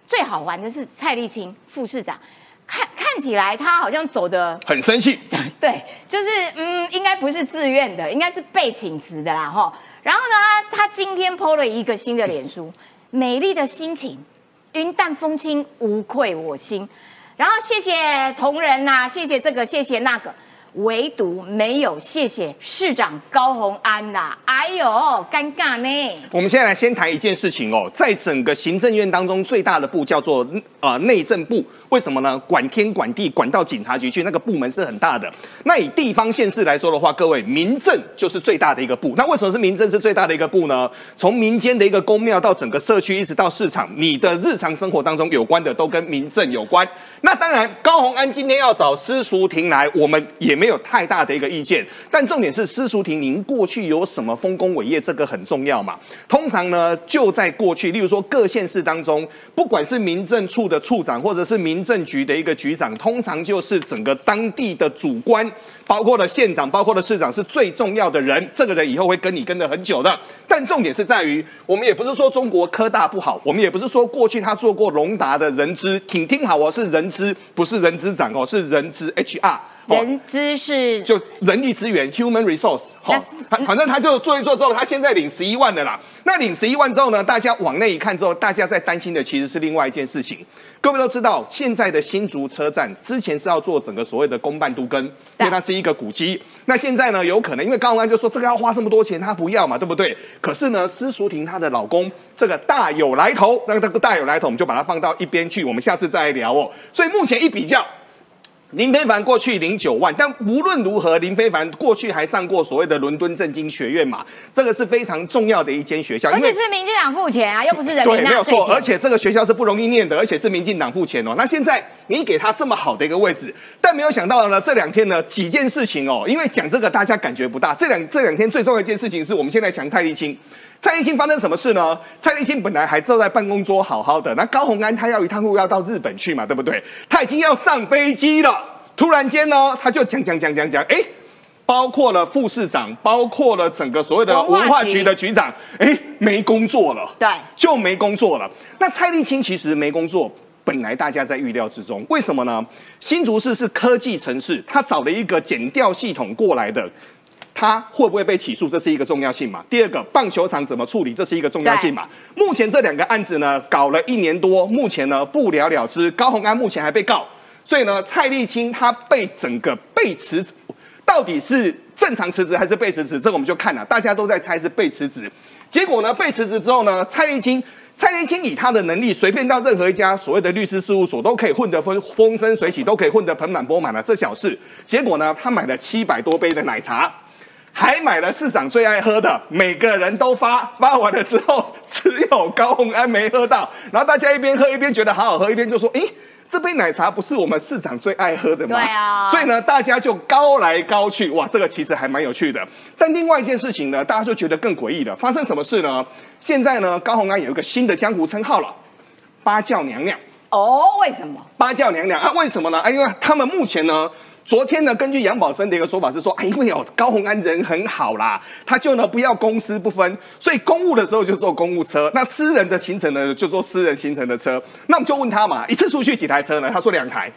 [0.08, 2.20] 最好玩的是蔡立青副市长，
[2.68, 5.18] 看看起来他好像走的很生气，
[5.60, 9.74] 对，就是嗯，应该不是自愿的，应该是被请辞的啦哈。
[10.04, 12.72] 然后呢，他今天 PO 了一个新的脸书，
[13.10, 14.24] 美丽的心情，
[14.74, 16.88] 云淡风轻，无愧我心。
[17.38, 20.32] 然后谢谢同仁呐，谢谢这个，谢谢那个。
[20.76, 24.38] 唯独没有谢谢市长高红安呐。
[24.46, 24.86] 哎呦，
[25.32, 26.22] 尴尬呢。
[26.32, 30.46] 我们现在来先谈一件事情哦，在整个行政院当中，最大的部叫做
[30.80, 31.64] 呃内政部。
[31.92, 32.40] 为什么呢？
[32.48, 35.30] 管天管地，管到警察局去，那个部门是很大的。
[35.66, 39.14] 那以地方县市来说的话，各位，民政就是最大的一个部。
[39.18, 40.90] 那为什么是民政是最大的一个部呢？
[41.18, 46.88] 从民间的一个公庙到整个社区，一直到市场，你的日常生活当中有关的都跟民政有关。
[47.24, 51.86] 那当然，高鸿安今天要找施淑婷来，我们也没有太大的一个意见。
[52.10, 56.00] 但重点是施淑婷，您过去有什么丰功伟业，这个很重要嘛？
[56.30, 65.50] 通常呢，就在过去，例如说各县市当中，不管是民政处的处长，或者是民政局的一个局长，通常就是整个当地的主官，
[65.86, 68.50] 包括了县长，包括了市长，是最重要的人。
[68.54, 70.20] 这个人以后会跟你跟的很久的。
[70.48, 79.58] 但重点是在于，我们也不是说中国科大不好，我们也不是说过去他做过龙达的人资，挺听好哦，是人资，不是人资长哦，是人资 HR。
[79.88, 83.14] 人资是就人力资源 （human resource） 好，
[83.50, 86.00] 反正他就做一做之后，他现在领十一万的啦。
[86.24, 90.38] 那领十一万之后呢，大家往内一看之后，大家在担心的其实是另外一件事情。
[90.82, 96.42] 各位都知道，现在的新竹车站之前是要做整个所谓的公办都跟，因为它是一个古迹。
[96.66, 100.18] 那现在呢，有可能因为高鸿安就说这个要花这么多钱，他不要嘛，对不对？
[100.42, 106.68] 可是呢，施淑婷她的老公这个大有来头，那个大有来头，我们就把它放到一边去，我们下次再来聊哦。
[106.92, 107.86] 所以目前一比较。
[108.72, 121.34] 林非凡过去零九万，但无论如何，林非凡过去还上过所谓的伦敦政经学院嘛，这个是非常重要的一间学校，而且是民进党付钱啊，又不是人民对，没有错，而且这个学校是不容易念的，而且是民进党付钱哦。
[121.38, 130.38] 那现在你给他这么好的一个位置，但没有想到呢，这两天呢几件事情哦，因为讲这个大家感觉不大，这两这两天最重要一件事情是我们现在讲蔡立青。
[130.82, 131.98] 蔡立青发生什么事呢？
[132.20, 136.84] 蔡立青本来还坐在办公桌好好的，那高鸿安他要一趟路要到日本去嘛，对不对？
[137.08, 138.60] 他已经要上飞机了，
[138.96, 140.98] 突然间呢，他就讲讲讲讲讲，哎，
[141.68, 148.50] 包括了副市长，包括了整个所谓的文化局局的局长，哎，没工作了，对就没工作了。
[148.80, 150.32] 那蔡立青其实没工作。
[150.64, 152.64] 本来大家在预料之中，为什么呢？
[153.00, 156.88] 新竹市是科技城市，他找了一个减调系统过来的，
[157.54, 159.64] 他会不会被起诉，这是一个重要性嘛。
[159.70, 162.08] 第二个，棒球场怎么处理，这是一个重要性嘛。
[162.36, 166.10] 目前这两个案子呢，搞了一年多，目前呢不了了之。
[166.12, 167.28] 高鸿安目前还被告，
[167.64, 170.54] 所以呢，蔡立青他被整个被辞职，
[171.06, 175.32] 到底是正常辞职还是被辞职，这个我们就看了，大家都在猜是被辞职。
[175.70, 177.62] 结果呢，被辞职之后呢，蔡立青。
[177.94, 184.58] 蔡立青以他的能力，随便到任何一家所谓的律师事务所都可以混得风风生水起，都可以混得盆满钵满了，这小事。
[184.86, 187.14] 结果呢，他买了七百多杯的奶茶，
[187.74, 193.70] 还买了市长最爱喝的，每个人都发，发完了之后，只有高洪安没喝到。
[193.92, 196.02] 然后大家一边喝一边觉得好好喝，一边就说：“诶，
[196.50, 202.62] 这杯奶茶不是我们市长最爱喝的吗？”对啊所以呢，大家就高来高去，哇，这个其实还蛮有趣的。
[202.98, 205.16] 但另外一件事情呢，大家就觉得更诡异了。
[205.16, 206.06] 发生什么事呢？
[206.40, 208.68] 现在呢，高洪安有一个新的江湖称号了，
[209.44, 210.18] 八教娘娘。
[210.50, 211.40] 哦，为什么？
[211.58, 212.34] 八教娘娘啊？
[212.36, 212.80] 为什么呢？
[212.82, 214.12] 啊，因为他们目前呢，
[214.52, 224.62] 昨天呢，根据杨宝珍的一个说法是说，哎，因为哦，高鸿安人很好啦，他就呢不要公私不分，所以公务的时候就坐公务车，那私人的行程呢就坐私人行程的车。
[224.88, 226.70] 那我们就问他嘛，一次出去几台车呢？
[226.70, 227.32] 他说两台。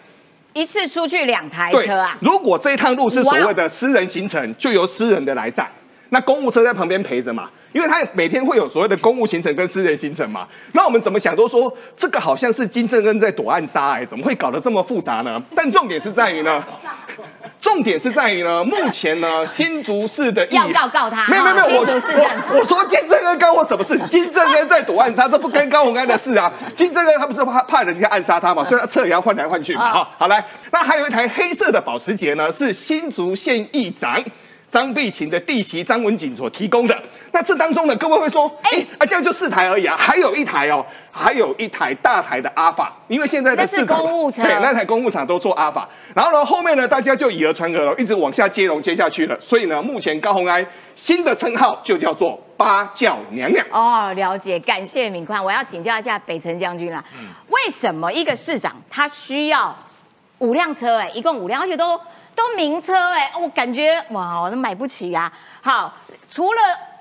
[0.54, 2.18] 一次出去两台车啊？
[2.20, 5.70] 如果这一趟路是所谓的私人行程，就由私人的来载，
[6.14, 7.50] 那公务车在旁边陪着嘛。
[7.72, 15.42] 因为他每天会有所谓的公务行程跟私人行程嘛，那我们怎么想都说这个好像是金正恩在躲暗杀哎，怎么会搞得这么复杂呢？
[15.56, 16.62] 但重点是在于呢，
[17.60, 21.84] 重点是在于呢，目前呢新竹市的议要告告他没有没有没有，我
[22.52, 23.98] 我我说金正恩干我什么事？
[24.08, 26.52] 金正恩在躲暗杀，这不跟高鸿安的事啊。
[26.76, 29.92] 金正恩他不是怕怕人家暗杀他嘛，所以他车也要换来换去嘛。
[29.92, 34.22] 好，好来，那还有一台黑色的保时捷呢，是新竹县议长。
[34.74, 44.42] 张碧琴的弟媳张文锦所提供的，那这当中呢，各位会说，哎、啊，这样就四台而已啊，还有一台哦，还有一台大台的阿法，因为现在的是市场公务车。
[44.42, 53.64] 对，那台公务厂都做阿法，然后呢，后面呢，大家就以讹传讹了，一直往下接龙接下去了，所以呢，目前高红安新的称号就叫做八教娘娘。
[53.70, 55.40] 哦，了解，感谢敏宽。
[55.42, 57.04] 我要请教一下北辰将军啦，
[57.48, 59.72] 为什么一个市长他需要
[60.38, 61.96] 五辆车、哎，一共五辆，而且都
[62.34, 65.32] 都名车、哎，我感觉哇，我都买不起啊。
[65.62, 65.92] 好，
[66.30, 66.60] 除了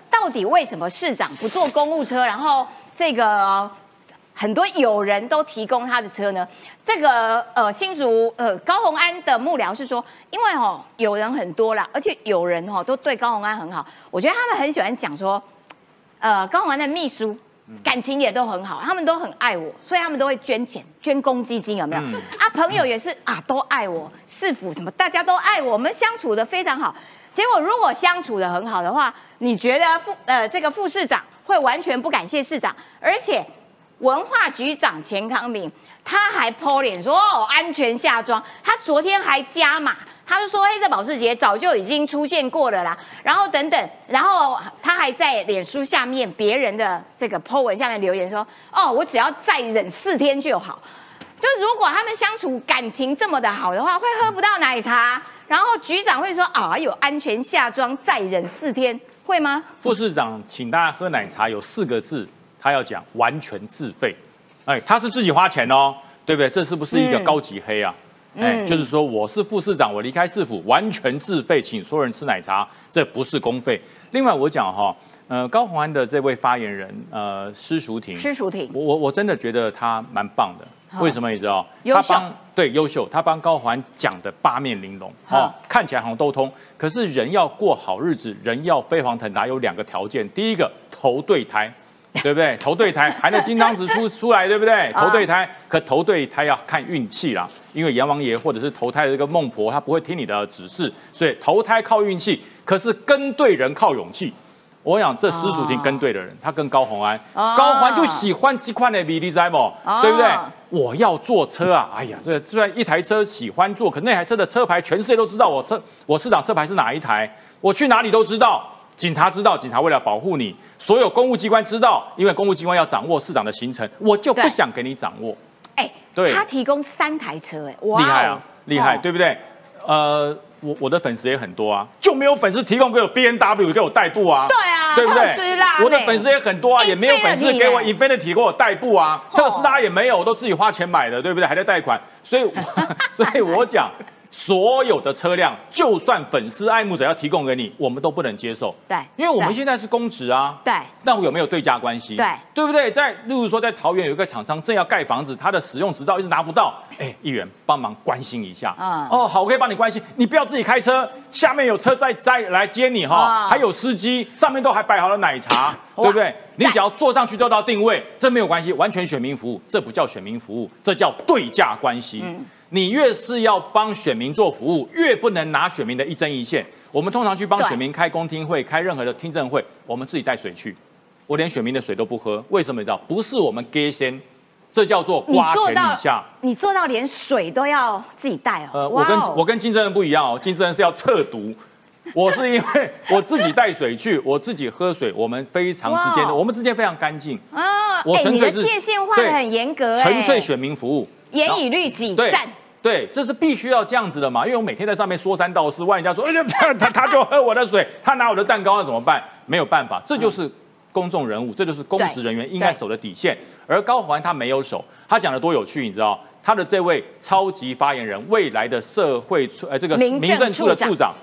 [0.10, 3.70] 到底为什么市长不坐公务车，然后这个
[4.34, 6.48] 很多友人都提供他的车呢？
[6.84, 15.42] 这个呃新竹呃高鸿安的幕僚是说，因为哦友人很多啦，而且友人哦都对高鸿安很好，我觉得他们很喜欢讲说。
[16.20, 17.38] 呃，高鸿安的秘书
[17.84, 22.02] 感情也都很好，他们都很爱我，所以他们都会捐钱、捐公积金，有没有？
[22.02, 26.94] 嗯啊，朋友也是啊，都爱我，市府什么大家都爱我，我们相处的非常好。
[27.34, 33.44] 结果如果相处的很好的话，你觉得副呃这个副市长会完全不感谢市长，而且
[34.00, 35.72] 文化局长钱康明
[36.04, 39.96] 他还抛脸说哦安全下装，他昨天还加码，
[40.34, 50.82] 他就说黑色保时捷早就已经出现过了啦，然后等等，然后他还在脸书下面别人的这个 po 文下面留言说哦我只要再忍四天就好。
[51.40, 59.64] 就是如果他们相处感情这么的好的话，会喝不到奶茶，然后局长会说啊有安全下装再忍四天，会吗？
[59.82, 62.28] 副市长请大家喝奶茶有四个字，
[62.60, 64.16] 他要讲完全自费，
[64.66, 65.94] 哎，他是自己花钱哦，
[66.26, 66.50] 对不对？
[66.50, 67.94] 这是不是一个嗯高级黑啊？
[68.36, 73.80] 哎，嗯就是说我是副市长，我离开市府完全自费，请所有人吃奶茶，这不是公费。
[74.12, 74.96] 另外我讲哈，
[75.28, 80.66] 呃，高鸿安的这位发言人，呃，施淑婷，施淑婷我我我真的觉得他蛮棒的。
[80.90, 81.66] 好为什么你知道？
[81.86, 86.52] 他帮对优秀，他帮高鸿安讲的八面玲珑，哦，看起来好像都通。
[86.78, 90.28] 可是人要过好日子，人要飞黄腾达，有两个条件。
[90.30, 91.74] 第一个投对胎，
[92.22, 92.56] 对不对？
[92.58, 94.92] 投对胎，含了金汤匙出 出来，对不对？
[94.92, 104.32] 啊投对胎，可投对胎要看运气啦，因为阎王爷或者是投胎的这个孟婆，她不会听你的指示，所以投胎靠运气，可是跟对人靠勇气。
[104.84, 109.56] 我想这施淑婷跟对的人，他跟高鸿安，哦高鸿安就喜欢这款的比你知道不？
[109.58, 110.28] 哦对不对？
[110.70, 111.90] 我要坐车啊！
[111.96, 118.70] 哎呀，这虽然一台车喜欢坐，可那台车的车牌全世界都知道我车我市长车牌是哪一台，我去哪里都知道。
[118.96, 125.36] 警察知道，警察为了保护你，所有公务机关知道，因为公务机关要掌握市长的行程，我就不想给你掌握。
[125.76, 129.38] 哎，对他提供三台车，哎，厉害啊，厉害，哦对不对？
[129.86, 135.84] 呃，我我的粉丝也很多啊，就没有粉丝提供给我 B N W 给我代步啊，对啊对不对特斯拉？
[135.84, 141.46] 我的粉丝也很多啊，也没有粉丝给我 Infinity 给我代步啊，哦特斯拉也没有，我都自己花钱买的，对不对？
[141.48, 142.52] 还在贷款，所以我
[143.12, 143.92] 所以我讲。
[144.36, 148.74] 所有的车辆，就算粉丝爱慕者要提供给你，我们都不能接受。
[148.88, 150.60] 对因为我们现在是公职啊。
[150.66, 152.16] 对那我有没有对价关系？
[152.16, 152.90] 对对不对？
[152.90, 158.76] 在例如说，在桃园有一个厂商正要盖房子，他的使用执照一直拿不到，哎，议员帮忙关心一下。
[158.80, 166.34] 嗯哦，好，我可以帮你关心，你不要自己开车，下面有车在再来接你哈，哦还有司机，上面都还摆好了奶茶， 对不对？
[166.56, 172.24] 你只要坐上去就到定位，这没有关系，完全选民服务，这不叫选民服务，这叫对价关系。
[172.26, 172.44] 嗯
[172.74, 176.66] 你越是要帮选民做服务，越不能拿选民的一针一线。
[176.92, 180.76] 我们通常去帮对选民开公听会、开任何的听证会，我们自己带水去，
[181.28, 182.98] 我连选民的水都不喝，为什么你知道？
[183.08, 184.20] 不是我们给先，
[184.72, 186.24] 这叫做你瓜田李下。
[186.42, 188.70] 你做到连水都要自己带哦。
[188.74, 191.54] 呃，我跟我跟金正恩不一样哦，金正恩是要测毒，
[192.16, 202.50] 我是因为我自己带水去， 我自己喝水，我们非常之间的，我们之间非常干净，啊，哎，我纯粹是你的界限画的对很严格，哎纯粹选民服务，严以律己，对赞。
[202.84, 209.24] 对，这是必须要这样子的嘛，因为我每天在上面说三道四，万一人家说，哎呀， 他他他就喝我的水，他拿我的蛋糕，那怎么办？
[209.46, 210.52] 没有办法，这就是
[210.92, 213.38] 公众人物，这就是公职人员应该守的底线。
[213.66, 216.20] 而高鸿安他没有守，他讲的多有趣，你知道？
[216.44, 221.14] 他的这位超级发言人，未来的社会处呃这个民政处的处长处长，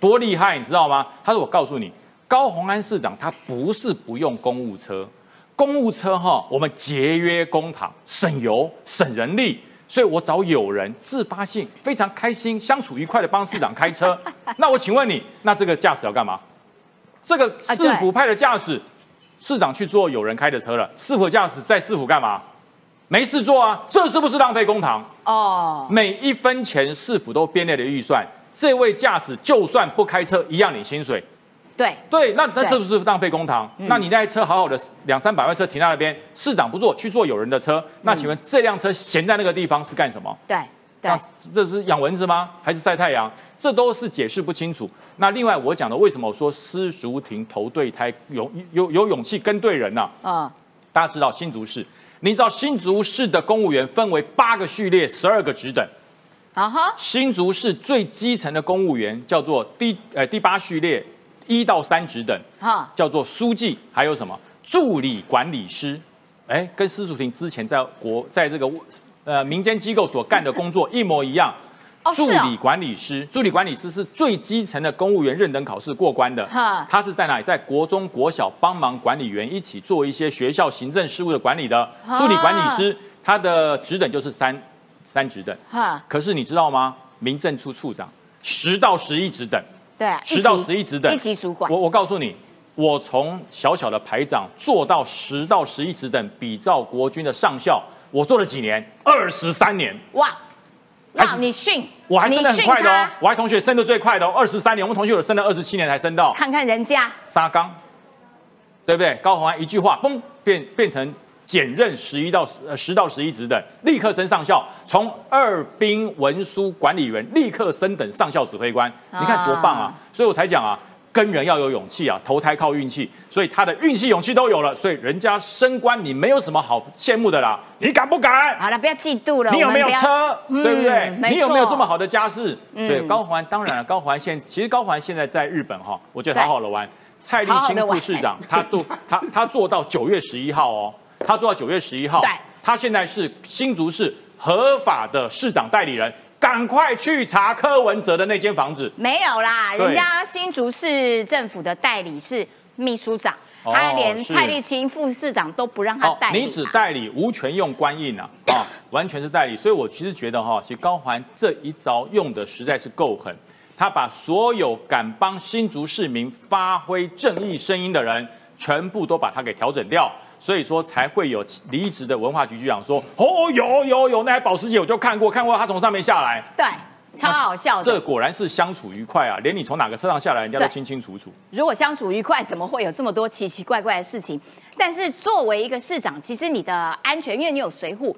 [0.00, 1.06] 多厉害，你知道吗？
[1.22, 1.92] 他说：“我告诉你，
[2.26, 5.06] 高鸿安市长他不是不用公务车，
[5.54, 14.16] 公务车哈，我们节约公帑、省油、省人力，所以我找友人自发性非常开心、相处愉快的帮市长开车。
[14.56, 16.38] 那我请问你，那这个驾驶要干嘛？
[17.24, 18.80] 这个啊市府派的驾驶，
[19.40, 22.40] 市长去坐友人开的车了，市府驾驶在市府干嘛？
[23.08, 25.04] 没事做啊，这是不是浪费公堂？
[25.24, 28.24] 哦，每一分钱市府都编列了预算，
[28.54, 31.20] 这位驾驶就算不开车，一样领薪水。
[31.80, 33.66] 对，对，那那对这不是浪费公帑？
[33.78, 40.36] 嗯那你那台车好好的两三百万车停在那边，市长不坐，去坐有人的车，那请问这辆车闲在那个地方是干什么？
[40.46, 40.58] 对，
[41.00, 41.18] 对那，
[41.54, 42.50] 这是养蚊子吗？
[42.62, 43.32] 还是晒太阳？
[43.58, 44.90] 这都是解释不清楚。
[45.16, 50.50] 那另外我讲的，为什么我说施淑婷投对胎有有有勇气跟对人呢、嗯，
[50.92, 51.86] 大家知道新竹市，
[52.20, 55.82] 你知道新竹市的公务员分为八个序列，十二个职等。
[56.52, 61.02] 啊哈，新竹市最基层的公务员叫做第呃第八序列
[61.50, 66.00] 一到三职等，哈，叫做书记，还有什么助理管理师，
[66.46, 68.70] 哎，跟施淑婷之前在国在这个
[69.24, 71.52] 呃民间机构所干的工作 一模一样。
[72.14, 76.86] 助理管理师，助理管理师是最基层的公务员认等考试过关的哈。
[76.88, 77.44] 他是在哪里？
[77.44, 84.56] 在国中、国小帮忙管理员一起做一些学校行政事务的管理的啊助理管理师，他的职等就是三
[85.04, 85.54] 三职等。
[85.70, 86.96] 哈，可是你知道吗？
[87.18, 88.08] 民政处处长
[88.42, 89.62] 十到十一职等，
[90.00, 92.34] 对啊，十到十一职等一级主管我，我告诉你，
[92.74, 98.82] 我从小小的排长做到十到十一职等，比照国军的上校，我做了几年？
[99.04, 99.94] 二十三年。
[100.12, 100.34] 哇
[101.12, 107.70] 哇，还你训，我还升得很快的哦我还同学升得最快的哦，二十三年，我们同学有升了二十七年才升到看看人家，沙冈，
[108.86, 109.14] 对不对？
[109.16, 119.94] 高鸿安一句话，嘣，变变成减任十一到呃十到十一职等，立刻升上校，从二兵文书管理员立刻升等上校指挥官，你看多棒啊啊！
[120.12, 120.78] 所以我才讲啊。
[121.12, 128.56] 跟人要有勇气啊，投胎靠运气，所以他的运气、勇气都有了，所以人家升官你没有什么好羡慕的啦，你敢不敢？
[128.60, 129.50] 好了，不要嫉妒了。
[129.50, 131.12] 你有没有车，嗯对不对？
[131.28, 132.56] 你有没有错这么好的家世？
[132.74, 136.88] 嗯所以高环当然了，高环现其实高环现在在日本哈，我觉得好好的玩。
[137.18, 140.94] 蔡立青好好地玩副市长，他做他他做到九月十一号哦，
[141.26, 142.30] 他做到九月十一号对，
[142.62, 148.90] 他现在是新竹市合法的市长代理人，赶快去查柯文哲的那间房子。
[148.96, 152.46] 没有啦，人家新竹市政府的代理是
[152.76, 159.56] 秘书长，哦他连蔡立青副市长都不让他代理、啊你只代理无权用官印啊，啊，完全是代理。
[159.56, 163.34] 所以我其实觉得哈，其实高环这一招用的实在是够狠，
[163.76, 170.10] 他把所有敢帮新竹市民发挥正义声音的人，全部都把他给调整掉。
[170.40, 176.66] 所以说才会有离职的文化局局长说，哦，有有有，那台保时捷我就看过，看过他从上面下来，对，
[177.14, 177.84] 超好笑的。
[177.84, 181.30] 这果然是相处愉快啊，连你从哪个车上下来，人家都清清楚楚。
[181.50, 184.40] 如果相处愉快，怎么会有这么多奇奇怪怪的事情？
[184.78, 188.16] 但是作为一个市长，其实你的安全，因为你有随护，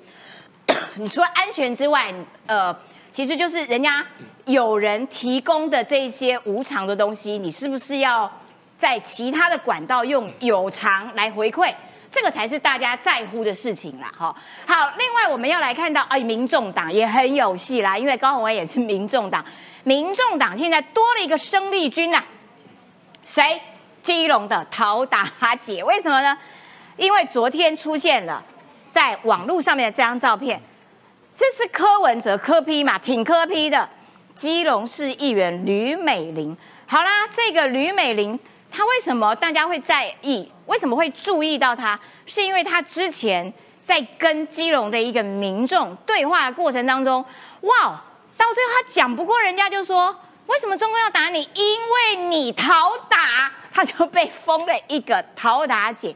[0.94, 2.14] 你除了安全之外，
[2.46, 2.72] 呃，
[3.10, 4.06] 其实就是人家
[4.44, 8.30] 有人提供的这些无偿的东西，你是不是要
[8.78, 11.74] 在其他的管道用有偿来回馈？
[12.12, 14.36] 这个才是大家在乎的事情啦，哈。
[14.66, 19.42] 好，另外我们要来看到，哎，民众党也很有戏啦，因为高虹安也是民众党，
[19.82, 22.22] 民众党现在多了一个生力军啊，
[23.24, 23.60] 谁？
[24.02, 26.36] 基隆的陶达姐，为什么呢？
[26.96, 28.42] 因为昨天出现了
[28.90, 30.60] 在网络上面的这张照片，
[31.34, 33.88] 这是柯文哲柯批嘛，挺柯批的
[34.34, 36.56] 基隆市议员吕美玲。
[36.84, 38.36] 好啦，这个吕美玲，
[38.72, 40.50] 他为什么大家会在意？
[40.66, 41.98] 为什么会注意到他？
[42.24, 43.52] 是因为他之前
[43.84, 47.22] 在跟基隆的一个民众对话的过程当中，
[47.60, 48.02] 哇，
[48.36, 50.16] 到最后他讲不过人家，就说
[50.46, 51.46] 为什么中共要打你？
[51.54, 56.14] 因为你讨打，他就被封了一个讨打姐。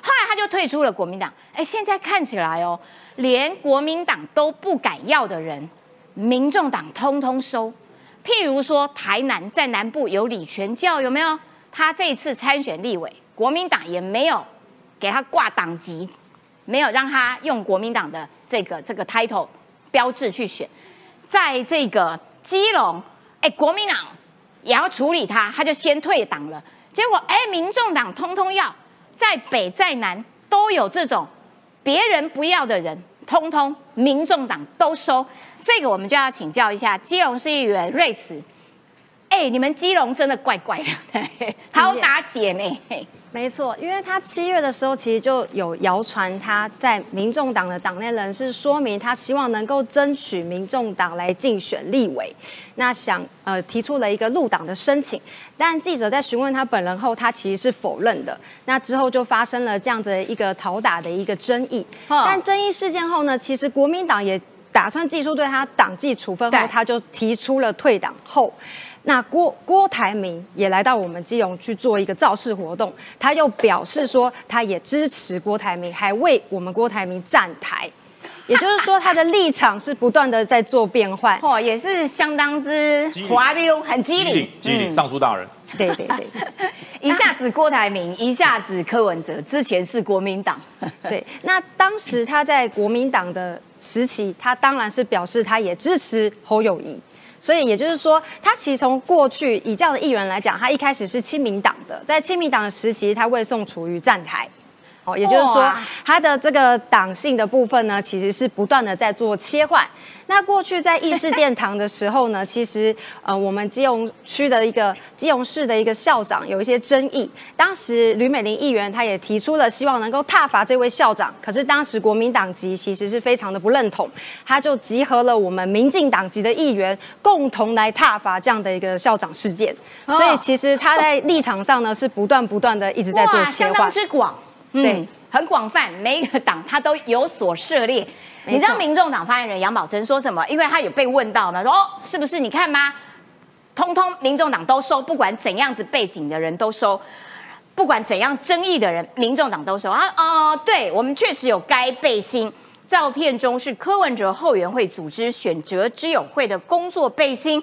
[0.00, 1.32] 后来他就退出了国民党。
[1.52, 2.78] 哎，现在看起来哦，
[3.16, 5.68] 连国民党都不敢要的人，
[6.14, 7.72] 民众党通通收。
[8.24, 11.38] 譬如说，台南在南部有李全教，有没有？
[11.76, 14.42] 他这一次参选立委，国民党也没有
[14.98, 16.08] 给他挂党籍，
[16.64, 19.46] 没有让他用国民党的这个这个 title
[19.90, 20.66] 标志去选。
[21.28, 23.02] 在这个基隆，
[23.42, 23.98] 哎，国民党
[24.62, 26.64] 也要处理他，他就先退党了。
[26.94, 28.74] 结果，哎，民众党通通要，
[29.18, 31.28] 在北在南都有这种
[31.82, 35.26] 别人不要的人，通通民众党都收。
[35.60, 38.42] 这个我们就要请教一下基隆市议员瑞慈。
[39.28, 41.20] 哎，你们基隆真的怪怪的，
[41.72, 43.06] 好打姐呢。
[43.32, 52.34] 没错，因为他七月的时候，其实就有谣传他在民众党的党内人士说明，他希望能够争取民众党来竞选立委，
[52.76, 55.20] 那想呃提出了一个入党的申请，
[55.54, 58.38] 但记者在询问他本人后，他其实是否认的。
[58.64, 64.40] 那之后就发生了这样子的一个讨打的一个争议，哦但争议事件后呢，其实国民党也
[64.72, 68.50] 打算寄出对他党纪处分后，他就提出了退党后。
[69.08, 77.88] 那郭郭台铭也来到我们基隆去做一个造势活动，他又表示说他也支持郭台铭，还为我们郭台铭站台，
[78.48, 81.38] 也就是说他的立场是不断的在做变换。
[81.40, 85.46] 哦，也是相当之滑溜，很机灵，机灵，嗯上书大人。
[85.78, 86.26] 对对对
[87.00, 90.60] 一下子郭台铭，一下子柯文哲，之前是国民党，
[91.08, 91.24] 对。
[91.42, 97.00] 那当时他在国民党的时期，他当然是表示他也支持侯友谊。
[97.46, 104.48] 所以也就是说，他其实从过去以这样的议员来讲，他一开始是亲民党的，在亲民党的时期，他为宋楚瑜站台。
[105.04, 105.72] 哦，也就是说，
[106.04, 109.86] 他的这个党性的部分呢，其实是不断的在做切换。
[110.28, 117.30] 那过去在议事殿堂的时候呢， 其实呃，我们基隆区的一个基隆市的一个校长有一些争议。
[117.56, 124.10] 当时吕美玲议员她也提出了希望能够挞伐这位校长，可是当时国民党籍其实是非常的不认同，
[124.44, 129.74] 他就集合了我们民进党籍的议员共同来挞伐这样的一个校长事件。
[130.06, 133.92] 哦所以其实他在立场上呢是不断不断的一直在做切相当换。
[133.92, 134.36] 之广，
[134.72, 138.06] 嗯对，很广泛，每一个党他都有所涉猎。
[138.46, 140.46] 你知道民众党发言人杨宝珍说什么？
[140.48, 142.94] 因为他有被问到嘛，说哦，是不是你看吗？
[143.74, 147.00] 通通民众党都收，不管怎样子背景的人都收。
[147.74, 152.50] 不管怎样争议的人，民众党都收啊，哦，对我们确实有该背心。
[152.88, 157.62] 照片中是柯文哲后援会组织选择之友会的工作背心。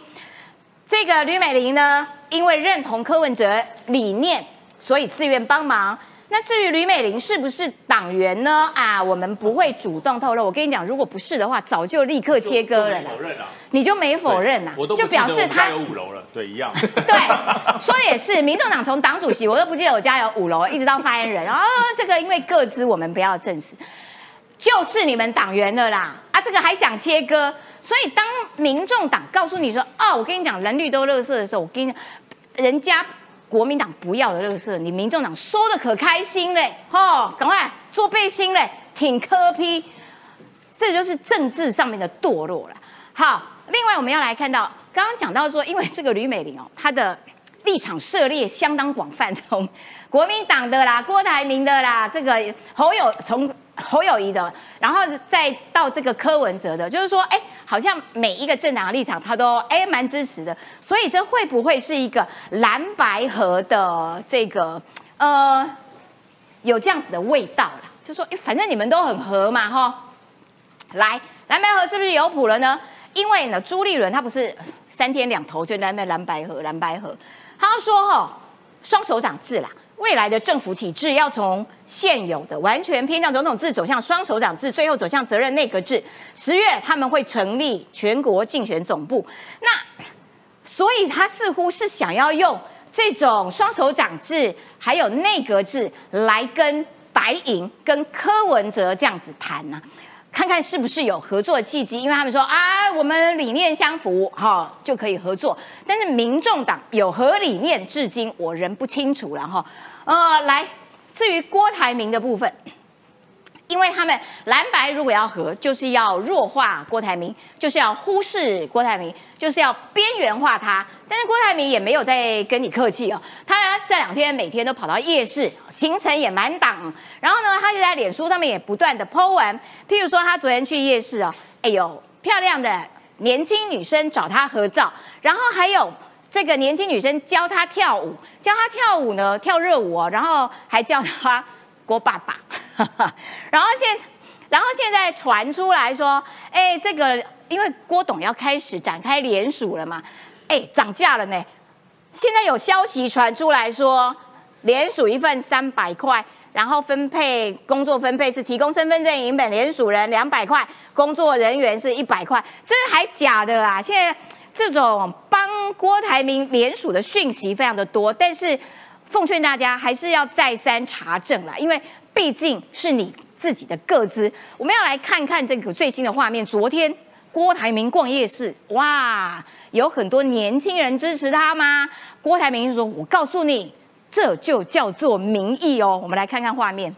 [0.85, 4.45] 这个吕美玲呢，因为认同柯文哲理念，
[4.79, 5.97] 所以自愿帮忙。
[6.33, 8.67] 那至于吕美玲是不是党员呢？
[8.73, 10.43] 啊，我们不会主动透露。
[10.43, 12.99] 我跟你讲，如果不是的话，早就立刻切割了。
[13.07, 13.45] 否认啊？
[13.69, 14.71] 你就没否认呐？
[14.97, 16.71] 就表示他有五楼了，对，一样。
[16.73, 21.61] 对，说也是，民众党从党主席我都不记得我家有五楼，一直到发言人啊，
[21.95, 23.75] 这个因为各自我们不要证实，
[24.57, 26.15] 就是你们党员的啦。
[26.31, 27.53] 啊，这个还想切割？
[27.83, 28.25] 所以当
[28.55, 32.01] 民众党告诉你说，哦，我跟你讲，人绿都乐色的时候，我跟你讲，
[32.55, 33.05] 人家。
[33.53, 39.85] 国民党不要的乐色，你民众党收的可开心嘞，吼，赶快做背心嘞，挺科批，
[40.75, 42.75] 这就是政治上面的堕落了。
[43.13, 47.15] 好，另外我们要来看到，刚刚讲到说，因为这个吕美玲哦，她的
[47.63, 49.69] 立场涉猎相当广泛，从
[50.09, 52.35] 国民党的啦、郭台铭的啦，这个
[52.73, 54.99] 侯友从侯友谊的，然后
[55.29, 57.39] 再到这个柯文哲的，就是说，哎。
[57.65, 64.79] 好像每一个政党的立场，他都哎蛮支持的，所以这会不会是一个蓝白河的这个
[65.17, 65.67] 呃
[66.61, 67.89] 有这样子的味道啦？
[68.03, 70.03] 就说哎，反正你们都很合嘛哈，
[70.91, 72.79] 来蓝白河是不是有谱了呢？
[73.13, 74.55] 因为呢，朱立伦他不是
[74.89, 77.15] 三天两头就在那蓝白河蓝白河，
[77.57, 78.37] 他说哈
[78.83, 79.69] 双手掌制啦。
[80.03, 86.03] 未来的政府体制要从现有的完全偏向总统制走向双手掌制，最后走向责任内阁制。
[86.35, 89.25] 十月他们会成立全国竞选总部，
[89.61, 90.05] 那
[90.65, 92.59] 所以他似乎是想要用
[92.91, 99.81] 这种双手掌制还有内阁制来跟白银、跟柯文哲这样子谈呢。
[100.31, 105.55] 看看是不是有合作契机，因为他们说啊，我们理念相符，哈，就可以合作。
[105.85, 109.63] 但是民众党有何理念，至今我仍不清楚了，哈。
[110.05, 110.65] 呃，来，
[111.13, 112.53] 至于郭台铭的部分。
[113.67, 120.85] 因为他们蓝白如果要和，就是要弱化郭台铭，就是要忽视郭台铭，就是要边缘化他。
[121.07, 126.93] 但是郭台铭也没有在跟你客气哦，他这两天每天都跑到夜市，行程也满档。
[127.19, 132.83] 然后呢，他就在脸书上面也不断的 po 文，譬如说他昨天去夜市哦，哎呦，漂亮的
[133.19, 134.91] 年轻女生找他合照，
[135.21, 135.91] 然后还有
[136.33, 141.41] 这个年轻女生教他跳舞，教他跳舞呢，跳热舞哦，然后还叫他。
[141.85, 142.37] 郭爸爸，
[143.51, 143.97] 然后现，
[144.47, 150.01] 然后现在传出来说，哎，这个因为郭董要开始展开联署了嘛，
[150.47, 151.45] 哎，涨价了呢。
[152.13, 154.15] 现在有消息传出来说，
[154.61, 156.23] 联署一份三百块，
[156.53, 163.81] 然后分配工作分配是提供身份证影本，联署人两百块，工作人员是一百块，这还假的啊？
[163.81, 164.17] 现在
[164.53, 168.59] 这种帮郭台铭联署的讯息非常的多，但是。
[169.09, 171.79] 奉劝大家还是要再三查证啦，因为
[172.15, 174.31] 毕竟是你自己的个资。
[174.57, 176.43] 我们要来看看这个最新的画面。
[176.43, 176.91] 昨天
[177.31, 181.87] 郭台铭逛夜市，哇，有很多年轻人支持他吗？
[182.23, 183.71] 郭台铭说：“我告诉你，
[184.09, 186.95] 这就叫做民意哦。”我们来看看画面。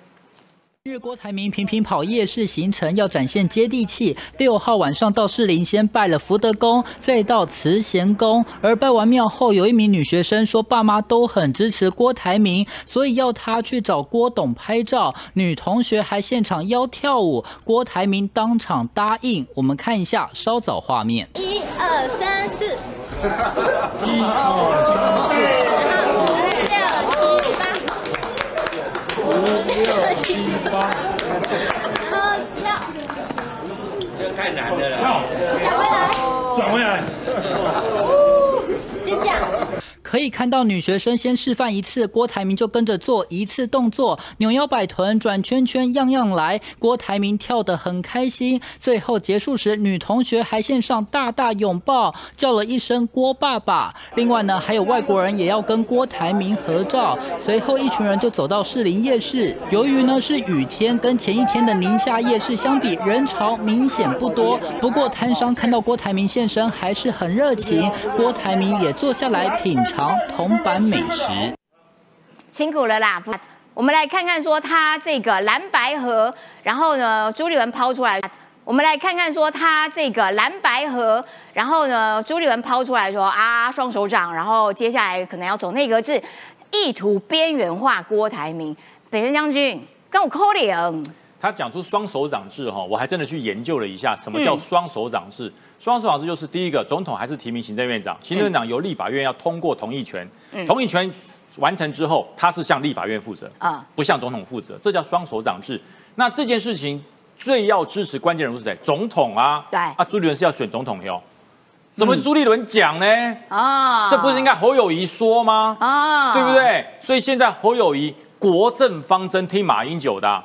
[0.88, 4.16] 日郭台铭频频跑夜市行程，要展现接地气。
[4.38, 8.46] 六号晚上到士林，先拜了福德宫，再到慈贤宫。
[8.62, 15.12] 而拜完庙后，有一名女学生说，爸妈都很支持郭台铭，所以要她去找郭董拍照。
[15.34, 19.44] 女同学还现场邀跳舞，郭台铭当场答应。
[19.56, 21.28] 我们看一下稍早画面。
[21.34, 22.66] 一二三四，
[24.06, 25.75] 一二三四。
[29.76, 30.88] 六七八，
[32.10, 32.14] 好
[32.56, 32.66] 跳，
[34.20, 35.22] 这太难了，跳，
[36.56, 38.15] 转回来，转回来。
[40.16, 46.62] 可以看到女学生先示范一次，郭台铭就跟着做一次动作，扭腰摆臀、转圈圈，样样来。
[46.80, 48.62] 郭台铭跳得很开心。
[48.80, 53.94] 最后结束时，女同学还献上大大拥抱，叫了一声“郭爸爸”。
[54.16, 57.20] 另外呢，还有外国人也要跟郭台铭合照。
[57.38, 59.54] 随后一群人就走到士林夜市。
[59.70, 64.58] 由于呢是雨天，跟前一天的宁夏夜市相比，人潮明显不多。
[64.80, 67.92] 不过摊商看到郭台铭现身，还是很热情。
[68.16, 70.05] 郭台铭也坐下来品尝。
[70.30, 71.32] 铜板美食，
[72.52, 73.22] 辛苦了啦！
[73.74, 76.34] 我们来看看说他这个蓝白河，
[76.64, 78.22] 然后呢，朱立文抛出来。
[78.64, 86.22] 我们来看看说他这个蓝白河，然后呢，朱立文抛出来说啊，双手掌，然后接下来可能要走内阁制，
[86.72, 88.76] 意图边缘化郭台铭。
[89.10, 91.04] 北辰将军，跟我扣脸。
[91.40, 95.52] 他讲出双手掌制哈，我还真的去研究了一下，什么叫双手掌制？
[95.80, 100.28] 双手掌制就是第一个，总统还是提名行政院长，行政院长由立法院要通过同意权，
[100.66, 101.12] 同意权
[101.58, 105.80] 完成之后，他是向立法院负责啊，不向总统负责，这叫双手掌制。
[106.16, 107.04] 那这件事情
[107.38, 108.76] 最要支持关键人物是谁？
[108.82, 111.22] 总统啊，对啊，朱立伦是要选总统哟，
[111.96, 113.06] 怎么朱立伦讲呢？
[113.50, 115.78] 啊，这不是应该侯友谊说吗？
[115.80, 116.86] 啊，对不对？
[117.00, 120.44] 所以现在侯友谊国政方针听马英九的。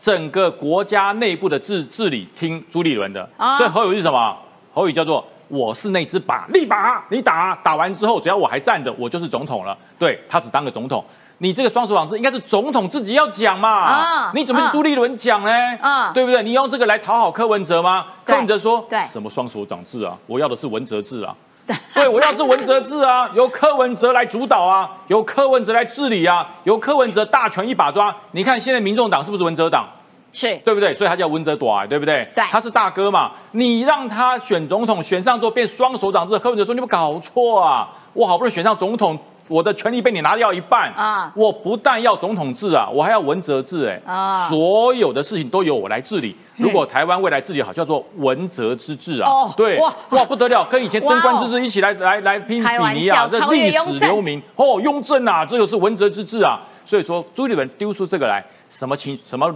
[0.00, 4.34] 整个国家内部的治治理听朱立伦的，所以侯友谊是什么？
[4.76, 9.74] 侯友叫做我是那只靶，立靶，你打打完之后，只要我还站着，我就是总统了。
[9.98, 11.02] 对他只当个总统，
[11.38, 13.70] 你这个双手掌是应该是总统自己要讲嘛？
[13.70, 15.50] 啊，你怎么是朱立伦讲呢？
[15.80, 16.42] 啊，对不对？
[16.42, 18.04] 你用这个来讨好柯文哲吗？
[18.22, 20.14] 柯文哲说，对，什么双手掌制啊？
[20.26, 21.34] 我要的是文哲制啊。
[21.94, 28.14] 对，我要是文哲治啊，由柯文哲来主导啊，由柯文哲来治理啊，由柯文哲大权一把抓。
[28.32, 29.86] 你看现在民众党是不是文哲党？
[30.36, 30.92] 是对不对？
[30.92, 32.28] 所以他叫文哲短，对不对？
[32.34, 33.32] 对，他是大哥嘛。
[33.52, 37.88] 你让他选总统，选上之后变双手掌制，柯文哲说你有搞错啊！
[38.12, 39.18] 我好不容易选上总统。
[39.48, 41.32] 我的权利被你拿掉一半啊！
[41.36, 44.02] 我不但要总统制啊，我还要文责制哎！
[44.04, 46.36] 啊，所有的事情都由我来治理。
[46.56, 49.30] 如果台湾未来治理好，叫做文责之治啊！
[49.30, 53.28] 哦，对，哇哇不得了，跟以前贞观之治一起来来来拼比尼啊！
[53.30, 56.60] 这历史留名哦，雍正啊，这个是文责之治啊！
[56.84, 59.48] 所以说朱立伦丢出这个来，什么情什么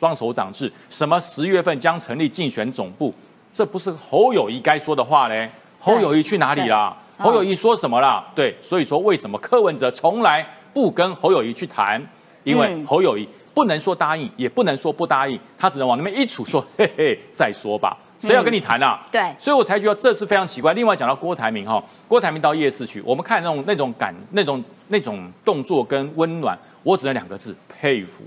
[0.00, 3.12] 双手掌制，什么十月份将成立竞选总部，
[3.52, 5.50] 这不是侯友谊该说的话嘞？
[5.78, 6.96] 侯友谊去哪里啦？
[7.18, 8.24] 侯友谊说什么啦？
[8.34, 12.02] 对，所以说为什么柯文哲从来不跟侯友谊去谈？
[12.44, 17.94] 因为侯友谊不能说答应，也不能说不答应，他只能往那边一杵，说嘿嘿，再说吧。
[18.18, 19.06] 谁要跟你谈啊？
[19.12, 20.72] 对，所以我才觉得这是非常奇怪。
[20.72, 28.22] 另外讲到郭台铭哈，郭台铭到夜市去，我们看那种那种感、那种那种动作跟温暖，我只能两个字：佩服。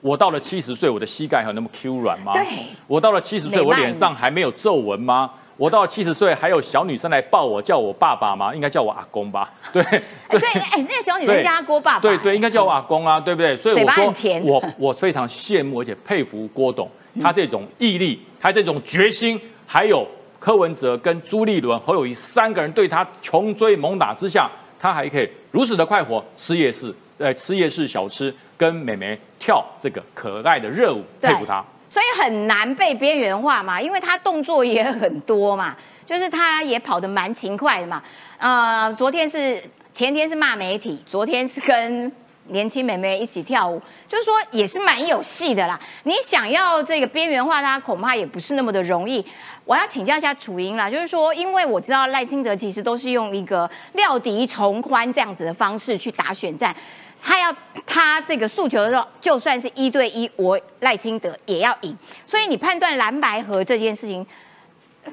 [0.00, 2.32] 我到了七十岁，我的膝盖还有那么 Q 软吗？
[2.32, 2.44] 对，
[2.86, 5.30] 我到了七十岁，我脸上还没有皱纹吗？
[5.56, 8.54] 我到七十岁，还有小女生来抱我，叫我爸爸吗？
[8.54, 9.52] 应该叫我阿公吧？
[9.74, 12.00] 对对，哎，那个小女生叫阿郭爸爸。
[12.00, 13.54] 对对，应该叫我阿公啊，对不对？
[13.54, 16.90] 所以我说，我我非常羡慕而且佩服郭董，
[17.20, 31.64] 他这种毅力，他这种决心，还有柯文哲跟朱立伦、侯友谊三个人对他穷追猛打之下，他还可以如此的快活，吃夜市，呃，吃夜市小吃，跟美眉跳这个可爱的热舞，佩服她。
[31.88, 38.02] 所以很难被边缘化嘛，因为她动作也很多嘛，就是她也跑得蛮勤快的嘛。
[38.36, 39.62] 呃，昨天是
[39.94, 42.12] 前天是骂媒体，昨天是跟
[42.48, 45.80] 年轻美眉一起跳舞，就是说也是蛮有戏的啦。
[46.02, 49.24] 你想要这个边缘化她，恐怕也不是那么的容易。
[49.64, 56.76] 我要请教一下楚英啦，就是说，因为我知道赖清德其实都是用一个料敌从宽这样子的方式去打选战。
[57.22, 57.54] 他要
[57.86, 61.96] 他这个诉求的时候，就算是一对一，我赖清德也要赢。
[62.26, 64.26] 所以你判断蓝白河这件事情，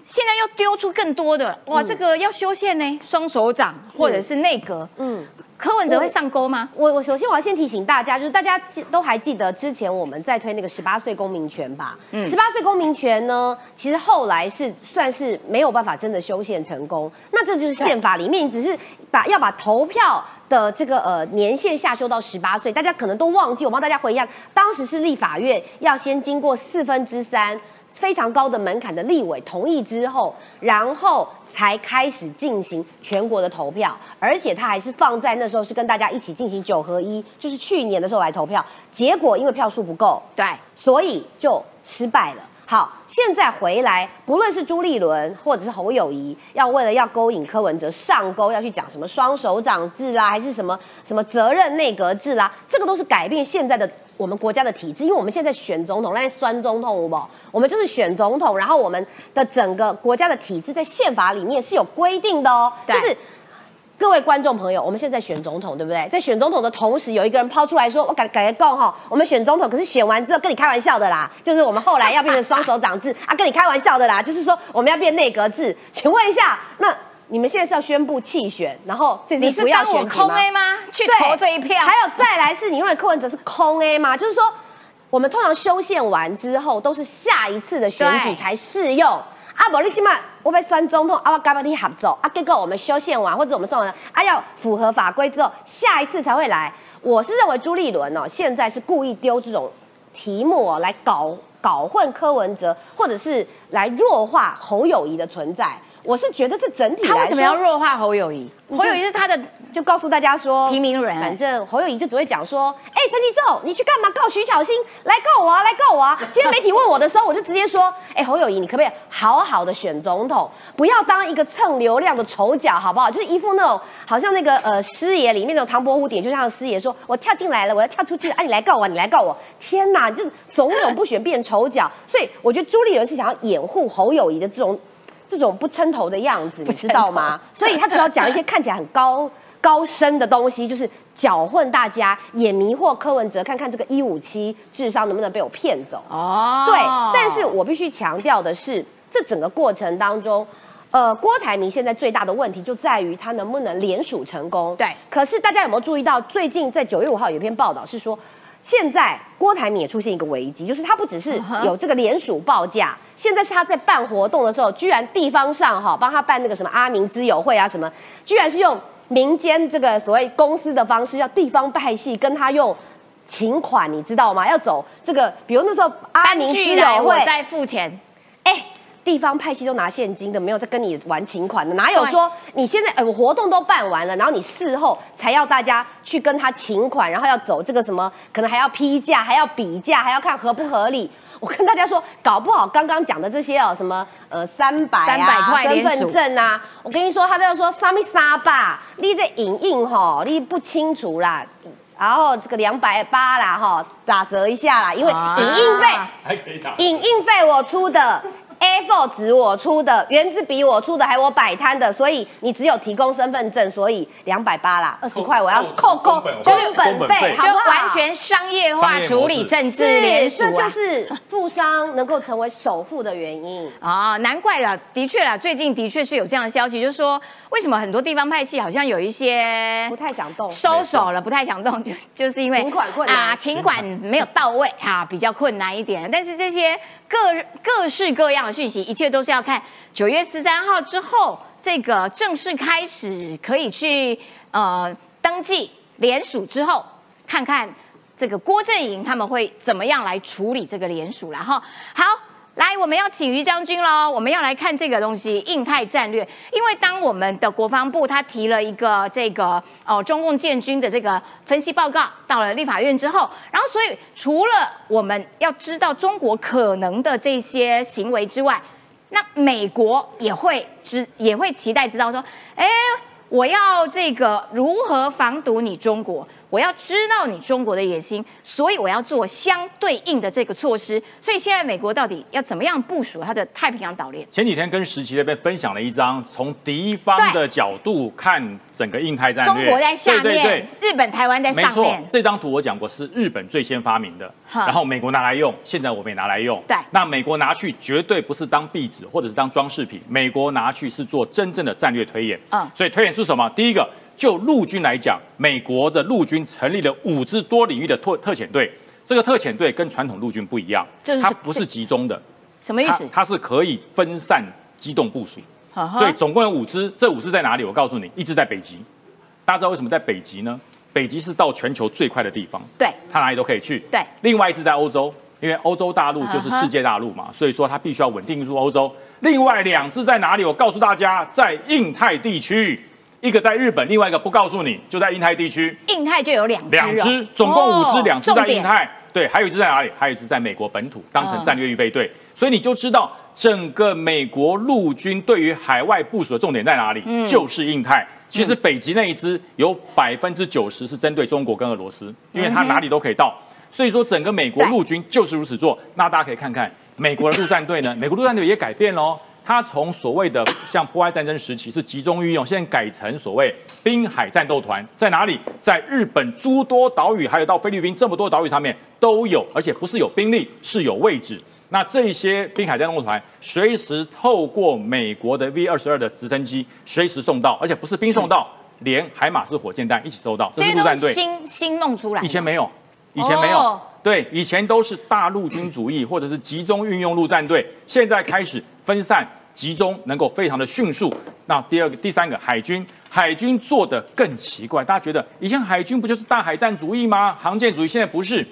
[0.04, 5.26] 现在要丢出更多的哇，这个要修宪呢，双手掌或者是内阁，嗯。
[5.58, 6.70] 柯文哲会上钩吗？
[6.76, 11.98] 我我首先我要先提醒大家，就是大家记都还记得之前我们在推那个十八岁公民权吧？
[12.24, 17.12] 十八岁公民权呢，其实后来是算是没有办法真的修宪成功。
[17.32, 18.78] 那这就是宪法里面只是
[19.10, 27.60] 把要把投票的这个呃年限下修到十八岁，大家可能都忘记，我帮大家回忆一下，当时是立法院要先经过四分之三。
[27.90, 40.46] 非常高的门槛的立委同意之后，然后才开始进行全国的投票，而且他还是放在那时候是跟大家一起进行九合一，就是去年的时候来投票，结果因为票数不够，对，
[40.76, 42.42] 所以就失败了。
[42.70, 57.22] 好，现在回来，不论是朱立伦或者是侯友谊，要为了要勾引柯文哲上钩，要去讲什么双手掌制啦，还是什么什么责任内阁制啦，这个都是改变现在的我们国家的体制，因为我们现在选总统，那酸总统不？
[57.52, 63.16] 我们就是选总统，然后我们的整个国家的体制在宪法里面是有规定的哦，就是。
[64.00, 66.08] 各位观众朋友，我们现在在选总统，对不对？
[66.10, 75.76] 在选总统的同时，有一个人抛出来说：“我改改个告哈，我们选总统，可是选完之后跟你开玩笑的啦，就是我们后来要变成双手掌制啊，跟你开玩笑的啦，就是说我们要变内阁制。
[75.92, 76.96] 请问一下，那
[77.30, 80.76] 你们现在是要宣布弃选，然后这次不要选空 A 吗？
[80.92, 81.84] 去投这一票？
[81.84, 84.16] 还有再来是，你认为柯文哲是空 A 吗？
[84.16, 84.44] 就是说，
[85.10, 89.20] 我们通常修宪完之后，都是下一次的选举才适用。
[89.58, 90.12] 啊，不，你起码
[90.44, 96.72] 我被选总统，啊，我跟不你合作，啊，结果我们修宪完或者我们算完，啊，要符合法规之后，下一次才会来。
[97.02, 99.70] 我是认为朱立伦哦，现在是故意丢这种
[100.14, 105.76] 题目哦，来搞搞混柯文哲，或者是来弱化侯友谊的存在。
[106.08, 108.50] 我是觉得这整体他为什么要弱化侯友谊？
[108.70, 109.38] 侯友谊是他的
[109.74, 114.74] 就告诉大家说，提名人反正侯友谊就只会讲说，哎，陈其仲，你去干嘛告徐小新？
[115.04, 116.18] 来告我啊，来告我啊！
[116.32, 123.12] 今天媒体问我的时候，我就直接说，哎，侯友谊，你可不可以好好的选总统，不要当一个蹭流量的丑角，好不好？
[123.12, 123.78] 就是一副那种
[124.08, 129.36] 好像那个呃师爷里面那种唐伯虎点秋香的师爷说，我跳进来了，我要跳出去了，啊，你来告我，你来告我！
[129.60, 134.80] 天哪，就是总统不选变丑角，所以我觉得朱立伦是想要掩护侯友谊的这种。
[135.28, 137.40] 这种不称头的样子，你知道吗？
[137.54, 146.02] 所以他只要讲一些看起来很高高深的东西，就是搅混大家，也迷惑柯文哲，看看这个一五七智商能不能被我骗走。
[146.10, 146.80] 哦，对。
[147.14, 150.46] 但是我必须强调的是，这整个过程当中，
[150.92, 154.76] 呃，郭台铭现在最大的问题就在于他能不能联署成功。
[154.78, 154.96] 对。
[155.10, 158.18] 可是大家有没有注意到，最近在九月五号有一篇报道是说。
[158.68, 167.90] 现在郭台铭也出现一个危机，就是他不只是有这个联署报价，现在是他在办活动的时候，居然地方上哈帮他办那个什么阿明之友会啊什么，
[168.26, 172.76] 居然是用民间这个所谓公司的方式，要地方派系跟他用
[173.26, 174.46] 请款，你知道吗？
[174.46, 177.98] 要走这个，比如那时候阿明之友会再付钱，
[178.44, 178.66] 哎。
[179.08, 191.10] 地方派系都拿现金的，没有在跟你玩情款的，哪有说你现在呃活动都办完了，然后你事后才要大家去跟他请款，然后要走这个什么，可能还要批价，还要比价，还要看合不合理。
[191.40, 201.46] 我跟大家说，搞不好刚刚讲的这些哦，什么呃三百啊身份证啊，我跟你说，他都要说三米沙吧，你这影印吼，你不清楚啦，
[201.98, 205.86] 然后这个两百八啦哈，打折一下啦，因为影印费
[206.24, 208.22] 还可以打，影印费我出的。
[208.60, 216.24] A4 纸我出的，圆珠笔我出的，还我摆摊的，所以你只有提供身份证，所以两百八啦，二十块我要扣扣工
[216.76, 223.72] 本费，就完全商业化处理政治联署这就是富商能够成为首富的原因。
[223.80, 224.18] 啊！
[224.18, 233.16] 难怪了，的确啦，最近的确是有这样的消息，就是说为什么很多地方派系好像有一些不太想动，收手了，不太想动， 就就是因为请款困难。
[233.16, 236.10] 啊，请款没有到位哈，比较困难一点。
[236.12, 236.78] 但是这些
[237.08, 237.18] 各
[237.64, 238.54] 各式各样的。
[238.54, 239.62] 讯息一切都是要看
[239.94, 244.20] 九月十三号之后，这个正式开始可以去
[244.52, 246.86] 呃登记联署之后，
[247.26, 247.74] 看看
[248.16, 251.62] 这个郭阵营他们会怎么样来处理这个联署然后
[251.94, 252.04] 好。
[252.58, 254.10] 来，我们要请于将军喽！
[254.10, 256.28] 我们要来看这个东西，印太战略。
[256.52, 268.60] 因为当我们的国防部他提了一个这个哦中共建军的这个分析报告到了立法院之后，然后所以除了我们要知道中国可能的这些行为之外，
[269.10, 272.24] 那美国也会知也会期待知道说，
[272.56, 272.68] 哎，
[273.30, 276.28] 我要这个如何防堵你中国？
[276.50, 281.02] 我要知道你中国的野心，所以我要做相对应的这个措施。
[281.22, 284.26] 所以现在美国到底要怎么样部署它的太平洋岛链？
[284.32, 288.42] 前几天跟石奇那边分享了一张从敌方的角度看
[288.74, 292.02] 整个印太战略，中国在下面，日本、台湾在上面。
[292.10, 296.64] 这张图我讲过是日本最先发明的，然后美国拿来用，现在我们也拿来用。
[296.68, 302.40] 对，那美国拿去绝对不是当壁纸或者是当装饰品，美国拿去是做真正的战略推演。
[302.52, 303.50] 嗯，所以推演出什么？
[303.50, 303.86] 第一个。
[304.18, 308.70] 就陆军来讲，美国的陆军成立了五支多领域的特特遣队。
[309.06, 310.86] 这个特遣队跟传统陆军不一样，
[311.22, 312.22] 它不是集中的。
[312.60, 313.08] 什么意思？
[313.10, 314.44] 它是可以分散
[314.76, 315.40] 机动部署。
[315.98, 317.64] 所以总共有五支，这五支在哪里？
[317.64, 318.80] 我告诉你，一支在北极。
[319.46, 320.60] 大家知道为什么在北极呢？
[320.92, 322.60] 北极是到全球最快的地方。
[322.78, 323.80] 对，它哪里都可以去。
[323.92, 324.02] 对。
[324.22, 328.92] 另外一支在欧洲，因为欧洲大陆就是世界大陆嘛，所以说它必须要稳定住欧洲。
[329.20, 330.44] 另外两支在哪里？
[330.44, 332.84] 我告诉大家，在印太地区。
[333.22, 335.76] 一个在日本，另外一个不告诉你，就在印太地区。
[335.88, 338.90] 印太就有两两支，总共五支，两支在印太。
[339.12, 339.92] 对，还有一支在哪里？
[339.98, 342.12] 还有一支在美国本土，当成战略预备队。
[342.36, 347.02] 所以你就知道，整个美国陆军对于海外部署的重点在哪里？
[347.26, 348.06] 就是印太。
[348.30, 353.34] 其实北极那一支有百分之九十是针对中国跟俄罗斯，因为它哪里都可以到。
[353.72, 355.78] 所以说，整个美国陆军就是如此做。
[355.96, 357.96] 那大家可以看看美国的陆战队呢？
[357.98, 359.18] 美国陆战队也改变喽。
[359.48, 363.50] 它从所谓的像破坏战争时期是集中运用，现在改成所谓
[363.82, 365.40] 滨海战斗团，在哪里？
[365.58, 371.42] 在日本诸多岛屿，还有到菲律宾这么多岛屿上面都有，而且不是有兵力，是有位置。
[371.70, 378.46] 那这些滨海战斗团随时透过美国的 V 二十二的直升机随时送到，而且不是兵送到，
[378.80, 380.52] 连海马斯火箭弹一起收到。
[380.54, 382.70] 这是陆战队新新弄出来，以前没有，
[383.14, 383.80] 以前没有。
[384.04, 389.26] 对，以前都是大陆军主义或者是集中运用陆战队，现在开始分散。
[389.58, 391.12] 集中能够非常的迅速。
[391.48, 394.86] 那第二个、第三个，海军，海军做的更奇怪。
[394.86, 397.34] 大家觉得以前海军不就是大海战主义吗？
[397.34, 398.46] 航舰主义，现在不是。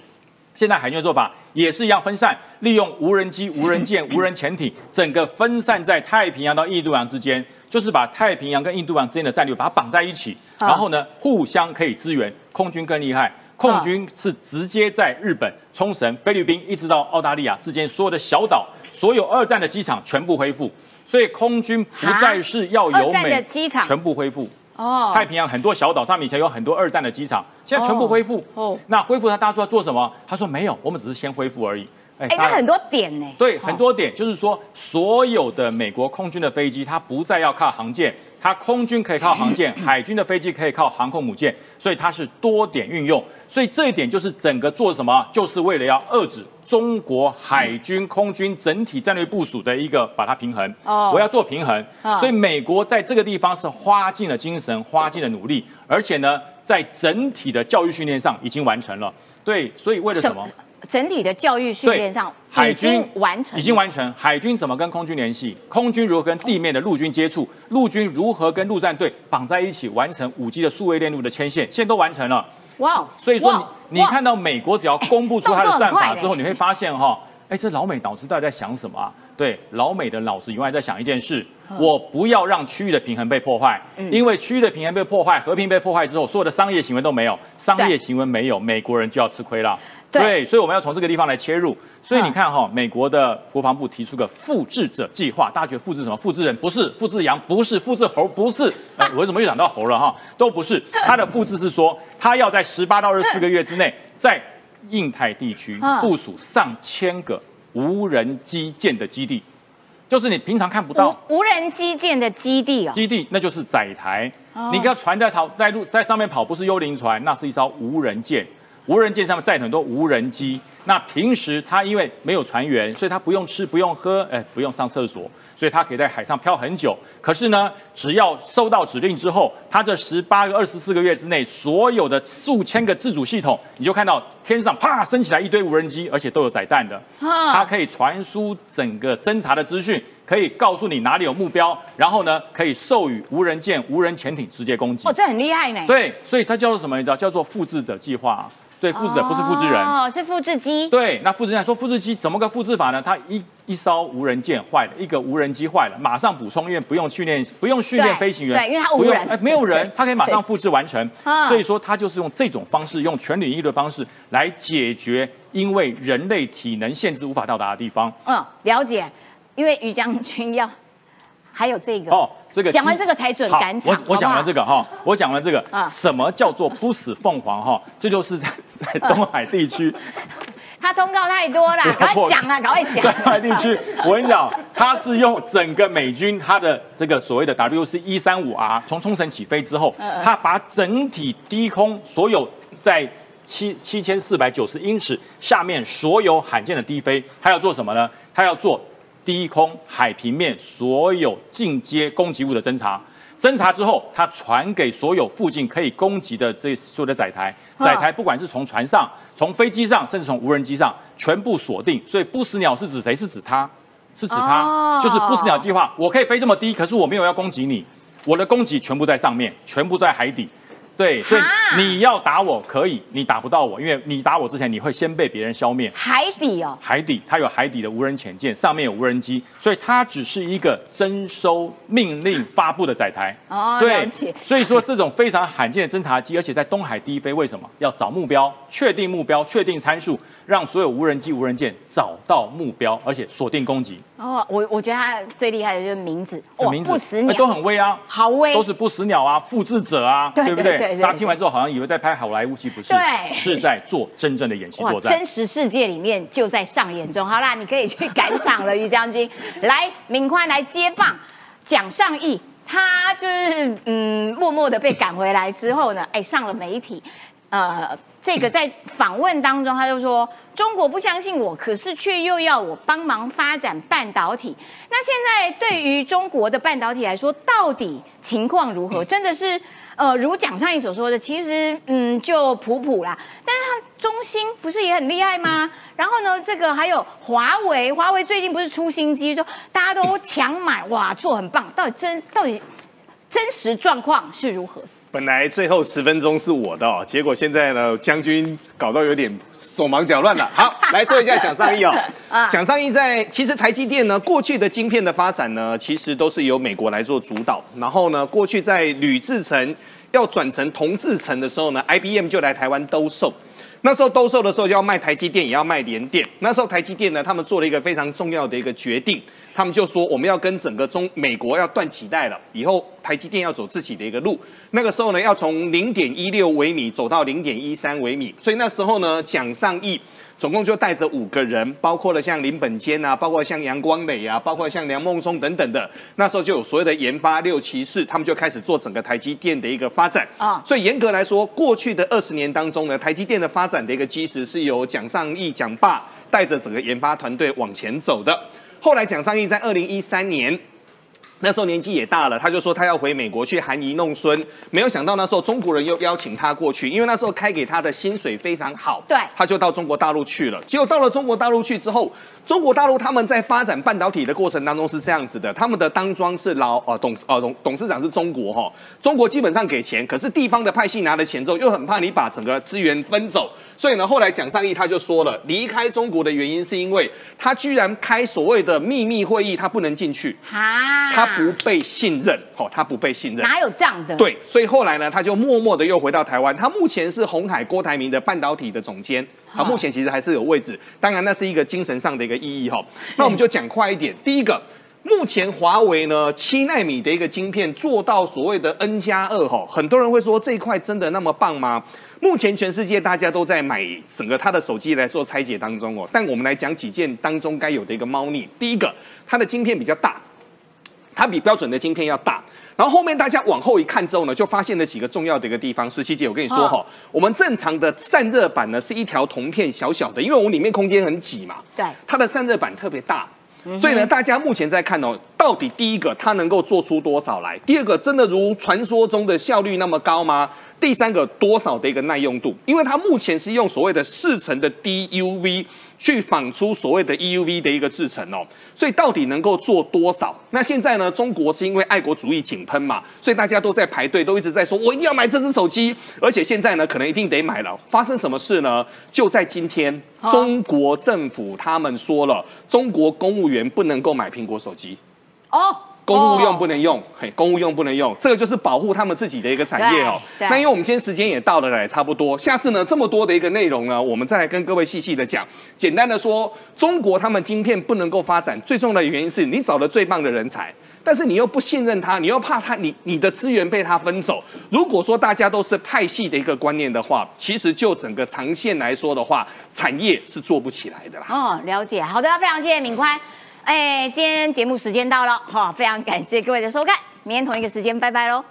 [0.56, 1.86] 现在海军的做法也是。
[1.86, 12.34] 一样分散，利用无人机、无人舰、无人潜艇，整个分散在太平洋到印度洋之间，就是把太平洋跟印度洋之间的战略把它绑在一起，然后呢互相可以支援。
[12.52, 20.72] 空军更厉害，空军是直接在日本、冲绳、菲律宾一直到澳大利亚之间所有的小岛，所有二战的机场全部恢复，
[21.06, 24.50] 所以空军不再是要由二战的美机场全部恢复。
[24.76, 28.44] 哦太平洋很多小岛上面以前有很多二战的机场，现在全部恢复。
[28.56, 30.12] 哦，那恢复他大家说要做什么？
[30.28, 31.88] 他说没有，我们只是先恢复而已。
[32.18, 33.26] 哎哎，那很多点呢。
[33.38, 43.24] 对，很多点就是说，所有的美国空军的飞机，它不再要靠航舰，它空军可以靠航舰， 海军的飞机可以靠航空母舰，所以它是多点运用。
[43.48, 50.76] 所以这一点就是整个做什么，就是为了要遏制中国海军、空军整体战略部署的一个把它平衡。
[50.84, 59.14] 哦我要做平衡哦，所以美国在这个地方是花尽了精神，花尽了努力，而且呢，在整体的教育训练上已经完成了。
[59.44, 60.46] 对，所以为了什么？
[60.90, 64.14] 整体的教育训练上海军完成，已经完成。
[64.16, 65.58] 海军怎么跟空军联系？
[65.68, 67.48] 空军如何跟地面的陆军接触？
[67.70, 71.68] 陆军如何跟陆战队绑在一起，完成五 G 的数位链路的牵线？
[71.72, 72.46] 现在都完成了。
[72.78, 77.20] 哇，所以说哇你你看到美国只要公布出他的战法之后，你会发现哈，
[77.50, 79.12] 哎，这老美脑子到底在想什么啊？
[79.38, 81.46] 对，老美的脑子永远在想一件事：
[81.78, 84.10] 我不要让区域的平衡被破坏，嗯。
[84.12, 89.78] 因为区域的平衡被破坏，和平被破坏之后，所有的商业行为都没有，商业行为没有，美国人就要吃亏了。
[90.22, 91.76] 对所以我们要从这个地方来切入。
[92.02, 96.16] 所以你看哈，美国的国防部提出个复制者计划，大家觉得复制什么？
[96.18, 98.72] 复制人不是，复制羊不是，复制猴不是。
[98.98, 100.16] 呃，我怎么又讲到猴了哈？
[100.38, 100.82] 都不是。
[101.06, 104.42] 它的复制是说，它要在十八到二十四个月之内，在
[104.90, 107.42] 印太地区嗯部署上千个
[107.74, 109.42] 无人机舰的基地，
[110.08, 111.10] 就是你平常看不到。
[111.28, 118.46] 无无人机舰的基地哦，基地那就是载台哦，你看船在跑在路在上面跑，不是幽灵船，那是一艘无人舰。
[118.86, 120.60] 无人舰上面载很多无人机。
[120.88, 126.96] 那平时它因为没有船员，所以它不用吃、不用喝，哎，不用上厕所，所以它可以在海上漂很久。
[127.20, 136.96] 可是呢，只要收到指令之后，它这十八个、二十四个月之内，所有的数千个自主系统，你就看到天上啪升起来一堆无人机，而且都有载弹的。
[137.20, 145.12] 啊它可以传输整个侦察的资讯，可以告诉你哪里有目标，然后呢，可以授予无人舰、无人潜艇直接攻击哦，。
[145.12, 145.84] 这很厉害呢。
[145.88, 146.96] 对，所以它叫做什么？
[146.96, 148.48] 你知道，叫做复制者计划。
[148.86, 149.84] 对，复制者不是复制人。
[149.84, 150.88] 哦，是复制机。
[150.90, 153.02] 对，那复制人说复制机怎么个复制法呢？
[153.02, 161.48] 它一一艘无人舰坏了，一个无人机坏了，马上补充，因为不用训练，不用训练对飞行员，对因为它无人哎，没有人， 它可以马上复制完成啊。
[161.48, 168.14] 所以说，它就是用这种方式，用全领域的方式来解决因为人类体能限制无法到达的地方。
[168.26, 169.04] 嗯，了解。
[169.56, 170.70] 因为于将军要
[171.54, 173.94] 还有这个哦，这个讲完基这个才准好赶场。
[174.08, 177.82] 我我讲完这个，个哈，我讲完这个啊，什么叫做不死凤凰哈？
[178.00, 179.94] 这就是在 在东海地区。
[180.80, 183.04] 他通告太多了，赶快讲啊，赶快讲。
[183.04, 192.48] 在东海地区， 我跟你讲，他是用整个美军他的这个所谓的 WC 一三五 R 从冲绳起飞之后嗯嗯，它把整体低空所有
[192.80, 193.06] 在
[193.44, 198.10] 七七千四百九十英尺下面所有罕见的低飞，他要做什么呢？
[198.34, 198.80] 他要做
[199.26, 203.02] 低空海平面所有进阶攻击物的侦查。
[203.38, 212.02] 侦查之后，它传给所有附近可以攻击的这所有的载台，啊载台不管是从船上、从飞机上，甚至从无人机上，全部锁定。
[212.08, 213.14] 所以不死鸟是指谁？
[213.14, 213.70] 是指它，
[214.16, 215.94] 是指它，哦就是不死鸟计划。
[215.98, 217.84] 我可以飞这么低，可是我没有要攻击你，
[218.24, 220.48] 我的攻击全部在上面，全部在海底。
[220.98, 221.42] 对，所以
[221.78, 225.92] 你要打我可以，你打不到我，因为你打我之前，你会先被别人消灭。
[225.94, 233.36] 海底哦，海底它有海底的无人潜舰，上面有无人机，所以它只是一个征收命令发布的载台。
[233.50, 244.00] 哦了对解，所以说这种非常罕见的侦察机，而且在东海第一飞，为什么要找目标、确定目标、确定参数，让所有无人机、无人舰找到目标，而且锁定攻击？
[244.18, 252.94] 哦，我我觉得他最厉害的就是名字，哇，名字不死鸟哎都很威啊，好威，都是不死鸟啊，复制者啊，对不对对对大家听完之后好像以为在拍好莱坞戏，不是？
[252.94, 255.26] 对是在做真正的演习作，战真。
[255.26, 257.26] 实世界里面就在上演中。
[257.26, 259.30] 好啦，你可以去赶场了，于将军。
[259.64, 261.14] 来，敏宽来接棒，
[261.66, 267.04] 蒋尚义，他就是嗯，默默的被赶回来之后呢，哎，上了媒体，
[267.50, 267.98] 呃。
[268.26, 274.58] 这个在访问当中，他就说中国不相信我，可是却又要我帮忙发展半导体。
[274.90, 279.06] 那现在对于中国的半导体来说，到底情况如何？
[279.06, 279.62] 真的是
[279.96, 283.16] 呃，如蒋尚义所说的，其实嗯就普普啦。
[283.46, 285.70] 但是他中兴不是也很厉害吗？
[285.96, 291.72] 然后呢，这个还有华为，华为最近不是出新机，就大家都抢买，哇，做很棒。
[291.76, 292.60] 到底真到底
[293.30, 294.82] 真实状况是如何？
[295.16, 300.52] 本来最后十分钟是我的哦，结果现在呢，将军搞到有点手忙脚乱了。
[300.54, 301.94] 好，来说一下蒋尚义哦。
[302.52, 307.64] 蒋尚义在其实台积电呢，过去的晶片的发展呢，其实都是由美国来做主导。
[307.78, 309.74] 然后呢，过去在铝制成
[310.12, 313.34] 要转成铜制成的时候呢，IBM 就来台湾兜售。
[313.84, 316.28] 那时候兜售的时候就要卖台积电，也要卖联电。
[316.40, 319.22] 那时候台积电呢，他们做了一个非常重要的一个决定。
[319.56, 324.38] 他们就说我们要跟整个中美国要断脐带了，以后台积电要走自己的一个路。
[324.72, 328.36] 那个时候呢，要从零点一六微米走到零点一三微米。
[328.38, 329.98] 所以那时候呢，蒋尚义
[330.38, 335.90] 总共就带着五个人，包括了像林本坚啊，包括像杨光磊啊，包括像梁孟松等等的。
[336.18, 340.62] 那时候就有所谓的研发六骑士，他们就开始做整个台积电的一个发展啊。
[340.66, 348.38] 所以严格来说，过去的二十年当中呢，台积电的发展的一个基石是由蒋尚义蒋爸带着整个研发团队往前走的。
[348.86, 350.56] 后来蒋尚义在二零一三年，
[351.40, 354.46] 那时候年纪也大了，他就说他要回美国去含饴弄孙。
[354.70, 360.64] 没有想到那时候中国人又邀请他过去，因为那时候开给他的薪水非常好，对，他就到中国大陆去了。
[360.66, 362.12] 结果到了中国大陆去之后，
[362.46, 368.72] 中国大陆他们在发展半导体的过程当中是这样子的：他们的当庄是老呃董呃董董事长是中国哈，
[369.02, 373.52] 中国基本上给钱，可是地方的派系拿了钱之后，又很怕你把整个资源分走。
[373.76, 384.16] 所以呢，后来蒋尚义他就说了，离开中国的原因是因为他居然开所谓的秘密会议，他不能进去，啊，他不被信任，哦，他不被信任，哪有这样的？
[384.16, 389.26] 对，所以后来呢，他就默默的又回到台湾，他目前是红海郭台铭的半导体的总监，
[389.56, 392.84] 啊，目前其实还是有位置，当然那是一个精神上的一个意义哈。
[393.18, 394.62] 那我们就讲快一点，第一个，
[395.04, 401.84] 目前华为呢七纳米的一个晶片做到所谓的 N 加二哈，很多人会说这一块真的那么棒吗？
[402.22, 408.48] 目前全世界大家都在买整个它的手机来做拆解当中哦，但我们来讲几件当中该有的一个猫腻。
[408.58, 408.92] 第一个，
[409.28, 410.20] 它的晶片比较大，
[411.14, 412.44] 它比标准的晶片要大。
[412.76, 415.90] 然后后面大家往后一看之后呢，就发现了几个重要的一个地方。
[415.90, 423.28] 十七姐，我跟你说哈，我们正常的散热板呢是一条铜片小小的，因为我们里面空间很挤嘛，对，它的散热板特别大。
[423.82, 427.58] 所以呢，大家目前在看哦，到底第一个它能够做出多少来？
[427.66, 430.48] 第二个，真的如传说中的效率那么高吗？
[430.80, 432.54] 第三个，多少的一个耐用度？
[432.68, 435.66] 因为它目前是用所谓的四层的 DUV
[436.06, 438.46] 去仿出所谓的 EUV 的一个制程哦，
[438.76, 440.40] 所以到底能够做多少？
[440.52, 447.76] 那现在呢，中国是因为爱国主义井喷嘛，所以大家都在排队，都一直在说，我一定要买这只手机，而且现在呢，可能一定得买了。
[447.88, 448.86] 发生什么事呢？
[449.12, 450.00] 就在今天，
[450.30, 454.96] 中国政府他们说了，中国公务员不能够买苹果手机。
[455.50, 455.76] 哦。
[456.06, 460.22] 公务用不能用，嘿，公务用不能用，这个就是保护他们自己的一个产业哦。
[460.40, 462.38] 那因为我们今天时间也到了，也差不多。
[462.38, 465.46] 下次呢，这么多的一个内容呢，我们再来跟各位细细的讲。
[465.76, 470.72] 简单的说，中国他们晶片不能够发展，最重要的原因是你找了最棒的人才，
[471.04, 474.44] 但是你又不信任他，你又怕他，你你的资源被他分走。
[474.70, 481.26] 如果说大家都是派系的一个观念的话，其实就整个长线来说的话，产业是做不起来的啦。
[481.30, 483.20] 哦，了解，好的，非常谢谢敏宽。
[483.66, 488.46] 哎，今天节目时间到了，哈，非常感谢各位的收看，明天同一个时间，拜拜喽。